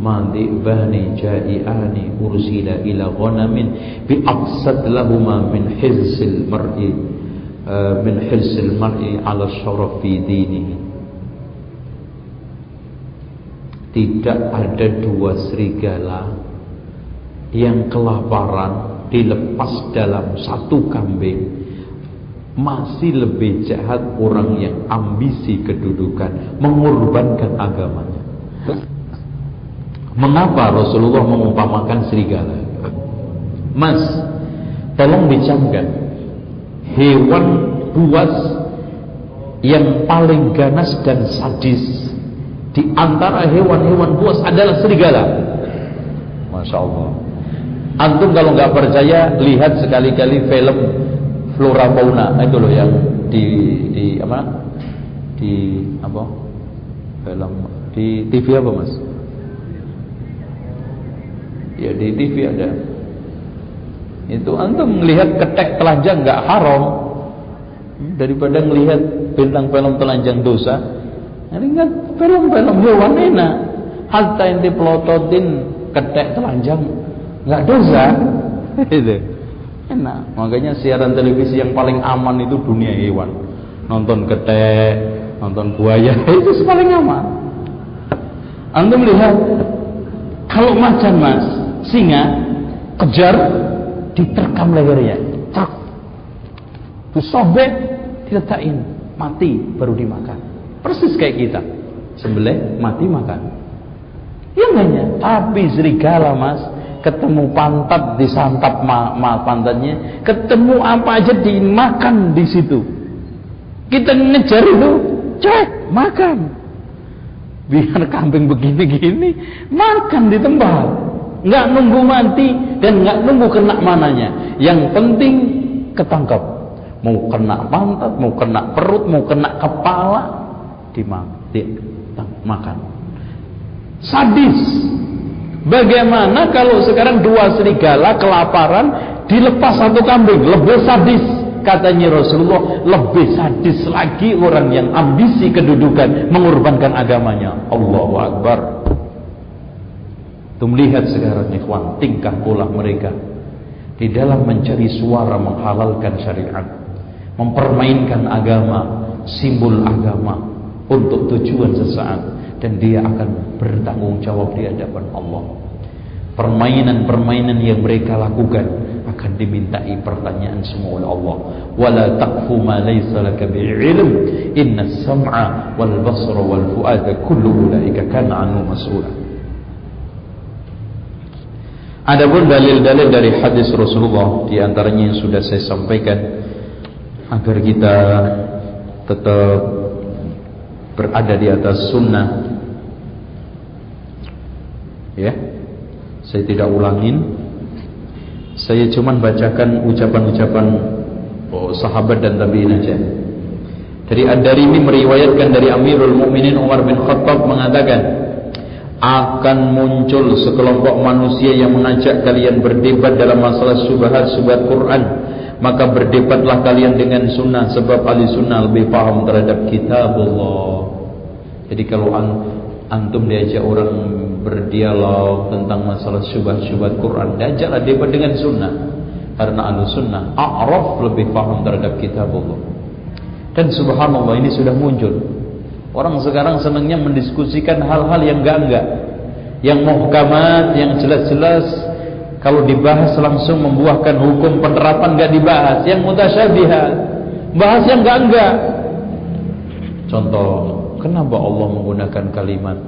mandi 0.01 0.49
bani 0.65 1.13
jai'ani 1.21 2.17
ursila 2.17 2.81
ila 2.89 3.05
ghanamin 3.13 3.69
bi 4.09 4.25
aqsad 4.25 4.89
lahuma 4.89 5.45
min 5.53 5.77
hizil 5.77 6.49
mar'i 6.49 6.91
uh, 7.69 8.01
min 8.01 8.17
hizil 8.33 8.81
mar'i 8.81 9.21
ala 9.21 9.47
syaraf 9.61 10.01
fi 10.01 10.19
dinihi 10.25 10.75
tidak 13.93 14.41
ada 14.57 14.87
dua 15.05 15.37
serigala 15.53 16.33
yang 17.53 17.93
kelaparan 17.93 19.05
dilepas 19.13 19.93
dalam 19.93 20.41
satu 20.41 20.89
kambing 20.89 21.63
masih 22.53 23.17
lebih 23.17 23.65
jahat 23.65 24.01
orang 24.21 24.61
yang 24.61 24.77
ambisi 24.93 25.65
kedudukan 25.65 26.61
mengorbankan 26.61 27.57
agamanya 27.57 28.23
Mengapa 30.13 30.69
Rasulullah 30.77 31.25
mengumpamakan 31.25 32.13
serigala? 32.13 32.59
Mas, 33.73 34.01
tolong 35.01 35.33
dicamkan 35.33 35.89
hewan 36.93 37.45
buas 37.97 38.33
yang 39.65 40.05
paling 40.05 40.53
ganas 40.53 40.93
dan 41.01 41.25
sadis 41.33 41.81
di 42.77 42.93
antara 42.93 43.49
hewan-hewan 43.49 44.21
buas 44.21 44.37
adalah 44.45 44.85
serigala. 44.85 45.25
Masya 46.53 46.77
Allah. 46.77 47.09
Antum 47.97 48.37
kalau 48.37 48.53
nggak 48.53 48.73
percaya 48.73 49.33
lihat 49.41 49.81
sekali-kali 49.81 50.45
film 50.45 51.02
Flora 51.63 51.87
Fauna 51.95 52.35
itu 52.43 52.59
loh 52.59 52.73
yang 52.75 52.91
di 53.31 53.45
di 53.95 54.07
apa? 54.19 54.43
Di 55.39 55.79
apa? 56.03 56.27
Film 57.23 57.53
di 57.95 58.27
TV 58.35 58.59
apa 58.59 58.71
mas? 58.75 58.91
Ya 61.79 61.95
di 61.95 62.19
TV 62.19 62.51
ada. 62.51 62.67
Itu 64.27 64.59
antum 64.59 65.07
melihat 65.07 65.39
ketek 65.39 65.79
telanjang 65.79 66.27
nggak 66.27 66.41
haram 66.51 66.83
daripada 68.19 68.59
melihat 68.67 68.99
bintang 69.39 69.71
film 69.71 70.03
telanjang 70.03 70.43
dosa. 70.43 70.83
Lihat 71.55 72.19
film-film 72.19 72.77
hewan 72.83 73.15
enak. 73.15 73.55
Hatta 74.11 74.51
yang 74.51 74.67
dipelototin 74.67 75.47
ketek 75.95 76.35
telanjang 76.35 76.83
nggak 77.47 77.63
dosa. 77.71 78.05
Itu 78.99 79.32
enak. 79.93 80.35
Makanya 80.35 80.73
siaran 80.81 81.13
televisi 81.13 81.61
yang 81.61 81.77
paling 81.77 82.01
aman 82.01 82.43
itu 82.43 82.57
dunia 82.61 82.93
hewan. 82.97 83.31
Nonton 83.87 84.25
ketek, 84.25 84.95
nonton 85.39 85.77
buaya 85.77 86.17
itu 86.39 86.51
paling 86.65 86.89
aman. 86.89 87.25
Antum 88.73 89.05
melihat 89.05 89.37
kalau 90.49 90.73
macan 90.73 91.15
mas 91.21 91.45
singa 91.85 92.41
kejar 93.05 93.37
diterkam 94.17 94.73
lehernya. 94.73 95.21
Tak 95.53 95.69
disobek 97.13 97.71
diletakin 98.29 98.81
mati 99.21 99.61
baru 99.77 99.93
dimakan. 99.93 100.39
Persis 100.81 101.13
kayak 101.21 101.37
kita. 101.37 101.61
Sembelih 102.17 102.81
mati 102.81 103.05
makan. 103.05 103.41
Ya 104.57 104.69
enggaknya 104.73 105.05
tapi 105.21 105.69
serigala 105.77 106.33
mas 106.33 106.61
ketemu 107.03 107.51
pantat 107.53 108.17
disantap 108.17 108.87
ma, 108.87 109.13
ma 109.19 109.43
pantatnya 109.43 110.23
ketemu 110.23 110.81
apa 110.81 111.19
aja 111.19 111.35
dimakan 111.35 112.33
di 112.33 112.45
situ 112.47 112.79
kita 113.91 114.15
ngejar 114.15 114.65
itu 114.65 114.91
cek 115.43 115.93
makan 115.93 116.39
biar 117.69 118.03
kambing 118.09 118.47
begini-gini 118.47 119.35
makan 119.69 120.31
di 120.31 120.39
tempat 120.39 121.13
nggak 121.43 121.65
nunggu 121.75 122.01
mati 122.07 122.49
dan 122.79 123.03
nggak 123.03 123.19
nunggu 123.27 123.47
kena 123.51 123.75
mananya. 123.83 124.29
Yang 124.63 124.95
penting 124.95 125.35
ketangkap. 125.95 126.43
Mau 127.03 127.27
kena 127.27 127.67
pantat, 127.67 128.15
mau 128.15 128.31
kena 128.39 128.79
perut, 128.79 129.11
mau 129.11 129.27
kena 129.27 129.59
kepala, 129.59 130.23
dimakan. 130.95 132.79
Sadis. 133.99 134.63
Bagaimana 135.63 136.51
kalau 136.51 136.83
sekarang 136.83 137.23
dua 137.23 137.55
serigala 137.55 138.19
kelaparan 138.19 138.87
dilepas 139.31 139.79
satu 139.79 140.03
kambing, 140.03 140.43
lebih 140.43 140.83
sadis. 140.83 141.23
Katanya 141.63 142.11
Rasulullah, 142.11 142.83
lebih 142.83 143.39
sadis 143.39 143.87
lagi 143.87 144.35
orang 144.35 144.75
yang 144.75 144.91
ambisi 144.91 145.55
kedudukan 145.55 146.35
mengorbankan 146.35 146.91
agamanya. 146.91 147.55
Allahu 147.71 148.15
Akbar. 148.19 148.59
Itu 150.59 150.67
melihat 150.67 151.07
sekarang 151.07 151.55
ikhwan 151.55 152.03
tingkah 152.03 152.35
pola 152.43 152.67
mereka 152.67 153.15
di 153.95 154.11
dalam 154.11 154.43
mencari 154.43 154.91
suara 154.99 155.39
menghalalkan 155.39 156.19
syariat, 156.19 156.67
mempermainkan 157.39 158.27
agama, 158.27 158.81
simbol 159.27 159.87
agama 159.87 160.52
untuk 160.93 161.33
tujuan 161.33 161.73
sesaat 161.73 162.21
dan 162.61 162.77
dia 162.77 163.01
akan 163.01 163.59
bertanggung 163.59 164.21
jawab 164.21 164.53
di 164.53 164.69
hadapan 164.69 165.09
Allah. 165.17 165.43
Permainan-permainan 166.33 167.59
yang 167.61 167.81
mereka 167.81 168.17
lakukan 168.17 168.65
akan 169.05 169.31
dimintai 169.37 170.01
pertanyaan 170.01 170.65
semua 170.65 171.03
oleh 171.03 171.09
Allah. 171.09 171.37
Wala 171.77 172.05
taqfu 172.17 172.55
ma 172.57 172.81
laysa 172.81 173.21
laka 173.21 173.45
bi'ilm. 173.45 174.11
Inna 174.57 174.89
sam'a 175.05 175.77
wal 175.77 176.01
basra 176.01 176.41
wal 176.41 176.67
fu'ada 176.79 177.13
kullu 177.27 177.69
ulaika 177.69 178.09
kana 178.09 178.49
anhu 178.49 178.65
mas'ula. 178.65 179.11
Adapun 182.03 182.51
dalil-dalil 182.51 183.15
dari 183.15 183.31
hadis 183.39 183.71
Rasulullah 183.71 184.51
di 184.51 184.59
antaranya 184.59 185.15
yang 185.15 185.19
sudah 185.23 185.39
saya 185.39 185.63
sampaikan 185.63 186.19
agar 187.31 187.57
kita 187.63 187.97
tetap 189.07 189.59
berada 190.97 191.35
di 191.37 191.49
atas 191.49 191.93
sunnah. 191.93 192.27
Ya. 195.17 195.33
Saya 196.25 196.43
tidak 196.49 196.69
ulangin. 196.73 197.41
Saya 198.57 198.89
cuma 198.93 199.17
bacakan 199.17 199.85
ucapan-ucapan 199.89 200.67
oh, 201.51 201.73
sahabat 201.77 202.23
dan 202.23 202.39
tabi'in 202.39 202.73
aja. 202.79 202.97
Dari 204.07 204.29
Ad-Darimi 204.29 204.81
meriwayatkan 204.81 205.49
dari 205.57 205.73
Amirul 205.73 206.13
Mukminin 206.13 206.61
Umar 206.61 206.85
bin 206.85 207.01
Khattab 207.01 207.49
mengatakan 207.49 208.23
akan 209.03 209.59
muncul 209.75 210.37
sekelompok 210.37 210.95
manusia 211.01 211.51
yang 211.51 211.75
mengajak 211.75 212.23
kalian 212.23 212.63
berdebat 212.63 213.19
dalam 213.19 213.43
masalah 213.43 213.75
subhat-subhat 213.89 214.69
Quran. 214.69 215.03
Maka 215.63 215.95
berdebatlah 215.95 216.63
kalian 216.67 216.99
dengan 216.99 217.27
sunnah 217.35 217.71
sebab 217.71 218.03
ahli 218.03 218.27
sunnah 218.35 218.67
lebih 218.67 218.91
paham 218.91 219.23
terhadap 219.23 219.71
kitab 219.71 220.19
Allah 220.19 220.82
jadi 221.73 221.83
kalau 221.89 222.13
an, 222.13 222.27
antum 222.93 223.25
diajak 223.25 223.65
orang 223.65 224.21
berdialog 224.45 225.49
tentang 225.49 225.89
masalah 225.89 226.21
syubhat-syubhat 226.29 227.01
Quran 227.01 227.41
diajaklah 227.41 227.81
debat 227.81 228.09
dengan 228.13 228.33
sunnah. 228.37 228.73
Karena 229.33 229.73
ahli 229.73 229.89
sunnah 229.89 230.37
a'raf 230.37 231.01
lebih 231.01 231.33
paham 231.33 231.65
terhadap 231.65 231.97
kitab 231.97 232.29
Allah 232.29 232.61
dan 233.57 233.73
subhanallah 233.73 234.37
ini 234.37 234.53
sudah 234.53 234.77
muncul. 234.77 235.13
Orang 235.97 236.21
sekarang 236.21 236.61
senangnya 236.61 237.01
mendiskusikan 237.01 237.81
hal-hal 237.85 238.21
yang 238.21 238.45
enggak-enggak 238.45 238.85
yang 239.63 239.81
muhkamat, 239.87 240.75
yang 240.77 240.99
jelas-jelas. 240.99 241.65
Kalau 242.43 242.67
dibahas 242.67 243.15
langsung 243.17 243.63
membuahkan 243.63 244.19
hukum 244.19 244.59
penerapan 244.59 245.15
enggak 245.15 245.31
dibahas. 245.31 245.79
Yang 245.87 246.01
mutasyabihat 246.05 246.93
bahas 247.57 247.83
yang 247.89 248.01
enggak 248.05 248.19
enggak 248.29 248.55
contoh 250.09 250.82
kenapa 251.03 251.35
Allah 251.35 251.67
menggunakan 251.75 252.25
kalimat 252.31 252.79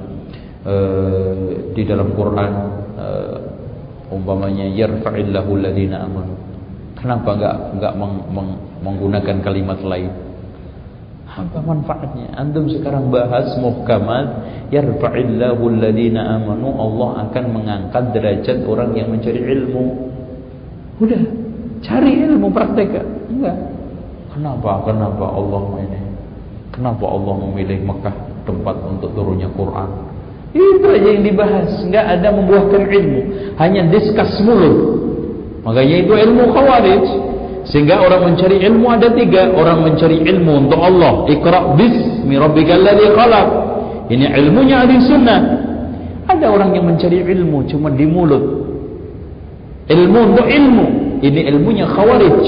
uh, 0.63 1.51
di 1.75 1.83
dalam 1.83 2.15
Quran 2.15 2.51
uh, 2.95 3.37
umpamanya 4.15 4.71
yarfa'illahu 4.71 5.49
alladhina 5.59 6.07
amanu 6.07 6.33
kenapa 6.95 7.29
enggak 7.35 7.55
enggak 7.75 7.93
meng, 7.99 8.15
meng, 8.31 8.49
menggunakan 8.79 9.37
kalimat 9.43 9.79
lain? 9.83 10.09
Apa 11.35 11.59
manfaatnya? 11.59 12.31
Antum 12.39 12.71
sekarang 12.71 13.11
bahas 13.11 13.59
muhkamat 13.59 14.25
yarfa'illahu 14.71 15.61
alladhina 15.67 16.39
amanu 16.39 16.71
Allah 16.79 17.27
akan 17.27 17.45
mengangkat 17.51 18.03
derajat 18.15 18.63
orang 18.63 18.95
yang 18.95 19.11
mencari 19.11 19.43
ilmu. 19.43 19.85
Udah 21.03 21.21
cari 21.83 22.23
ilmu 22.23 22.47
praktekkan. 22.55 23.03
Enggak. 23.27 23.57
Kenapa? 24.31 24.71
Kenapa 24.87 25.25
Allah 25.27 25.63
ini 25.83 25.94
kenapa 26.75 27.07
Allah 27.07 27.35
memilih 27.49 27.79
Mekah 27.87 28.15
tempat 28.43 28.75
untuk 28.83 29.09
turunnya 29.15 29.47
Quran 29.55 29.89
itu 30.55 30.85
aja 30.87 31.09
yang 31.09 31.23
dibahas 31.23 31.69
enggak 31.83 32.05
ada 32.19 32.27
membuahkan 32.31 32.83
ilmu 32.91 33.21
hanya 33.55 33.81
diskus 33.89 34.35
mulut 34.43 34.77
makanya 35.63 35.95
itu 36.03 36.13
ilmu 36.13 36.43
khawarij 36.51 37.05
sehingga 37.65 37.97
orang 37.97 38.35
mencari 38.35 38.61
ilmu 38.61 38.85
ada 38.93 39.09
tiga 39.15 39.49
orang 39.55 39.81
mencari 39.81 40.21
ilmu 40.21 40.67
untuk 40.67 40.79
Allah 40.83 41.25
ikra 41.31 41.73
bismi 41.73 42.37
rabbikal 42.37 42.77
ladzi 42.77 43.07
khalaq 43.15 43.49
ini 44.09 44.25
ilmunya 44.29 44.85
ahli 44.85 45.01
sunnah. 45.01 45.41
Ada 46.25 46.49
orang 46.49 46.73
yang 46.73 46.85
mencari 46.89 47.21
ilmu 47.21 47.65
cuma 47.69 47.89
di 47.93 48.05
mulut. 48.05 48.43
Ilmu 49.89 50.19
untuk 50.33 50.45
ilmu. 50.49 50.85
Ini 51.21 51.41
ilmunya 51.53 51.85
khawarij. 51.89 52.45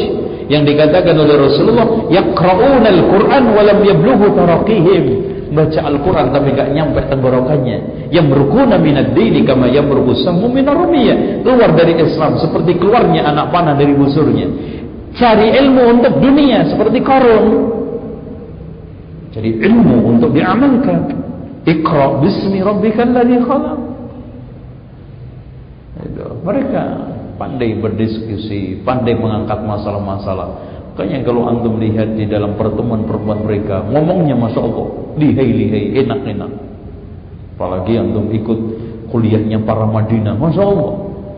Yang 0.47 0.63
dikatakan 0.73 1.15
oleh 1.15 1.35
Rasulullah, 1.35 1.87
yaqra'una 2.07 2.87
al-Qur'an 2.87 3.43
wa 3.51 3.61
lam 3.63 3.79
yablughu 3.83 4.27
taraqihim. 4.31 5.03
Baca 5.47 5.79
Al-Quran 5.79 6.35
tapi 6.35 6.51
enggak 6.51 6.69
nyampe 6.75 6.99
tenggorokannya. 7.07 8.09
Yang 8.11 8.27
berguna 8.35 8.75
minad 8.75 9.15
dini 9.15 9.47
kama 9.47 9.71
yang 9.71 9.87
sammu 9.91 10.51
minar 10.51 10.75
rumiyah. 10.75 11.43
Keluar 11.43 11.71
dari 11.71 11.95
Islam 11.95 12.35
seperti 12.35 12.75
keluarnya 12.75 13.23
anak 13.31 13.55
panah 13.55 13.75
dari 13.79 13.95
busurnya. 13.95 14.47
Cari 15.15 15.55
ilmu 15.55 15.83
untuk 15.97 16.13
dunia 16.19 16.67
seperti 16.67 16.99
korun. 16.99 17.47
Cari 19.31 19.51
ilmu 19.55 20.03
untuk 20.03 20.35
diamalkan. 20.35 21.15
Iqra 21.63 22.19
bismi 22.23 22.59
rabbikal 22.59 23.11
ladzi 23.11 23.39
khalaq. 23.39 23.79
Itu. 26.05 26.27
Mereka 26.43 26.83
pandai 27.37 27.77
berdiskusi, 27.77 28.81
pandai 28.83 29.15
mengangkat 29.15 29.61
masalah-masalah. 29.63 30.49
Makanya 30.97 31.21
kalau 31.21 31.45
antum 31.45 31.77
lihat 31.77 32.17
di 32.17 32.25
dalam 32.25 32.57
pertemuan-pertemuan 32.57 33.45
mereka, 33.45 33.85
ngomongnya 33.85 34.33
Masya 34.33 34.61
Allah, 34.65 34.87
lihai-lihai, 35.21 36.01
enak-enak. 36.01 36.51
Apalagi 37.53 38.01
antum 38.01 38.33
ikut 38.33 38.59
kuliahnya 39.13 39.61
para 39.61 39.85
Madinah, 39.85 40.33
Masya 40.33 40.63
Allah. 40.65 40.93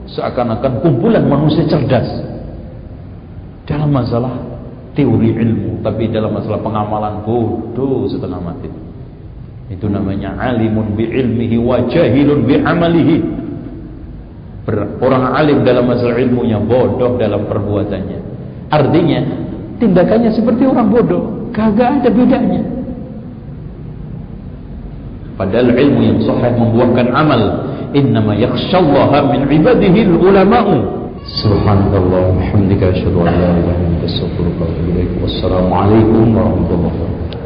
Seakan-akan 0.09 0.73
kumpulan 0.79 1.27
manusia 1.27 1.67
cerdas. 1.67 2.07
Dalam 3.67 3.91
masalah 3.91 4.31
teori 4.95 5.35
ilmu, 5.37 5.83
tapi 5.83 6.07
dalam 6.07 6.33
masalah 6.33 6.63
pengamalan 6.63 7.21
bodoh 7.27 8.07
setengah 8.07 8.39
mati. 8.41 8.71
Itu 9.69 9.85
namanya 9.85 10.33
alimun 10.39 10.97
bi 10.97 11.05
ilmihi 11.05 11.59
wa 11.61 11.83
jahilun 11.85 12.47
bi 12.47 12.57
amalihi. 12.57 13.15
Orang 14.99 15.33
alim 15.33 15.65
dalam 15.65 15.89
masalah 15.89 16.19
ilmunya, 16.19 16.61
bodoh 16.61 17.17
dalam 17.17 17.49
perbuatannya. 17.49 18.19
Artinya, 18.69 19.19
tindakannya 19.81 20.29
seperti 20.29 20.67
orang 20.67 20.93
bodoh, 20.93 21.49
kagak 21.55 22.03
ada 22.03 22.09
bedanya. 22.11 22.61
Padahal 25.39 25.71
ilmu 25.71 26.01
yang 26.03 26.19
sahih 26.21 26.51
membuahkan 26.51 27.07
amal. 27.15 27.41
Innama 27.95 28.37
yakhshallaha 28.37 29.33
min 29.33 29.49
ibadihi 29.49 30.13
ulama'u. 30.13 30.99
Subhanallah, 31.41 32.37
hamdika 32.53 32.93
asyhadu 32.93 33.23
an 33.23 33.33
la 33.33 33.57
ilaha 33.57 33.57
illa 33.57 33.73
anta 33.73 34.07
warahmatullahi 34.35 35.07
wabarakatuh. 35.17 37.38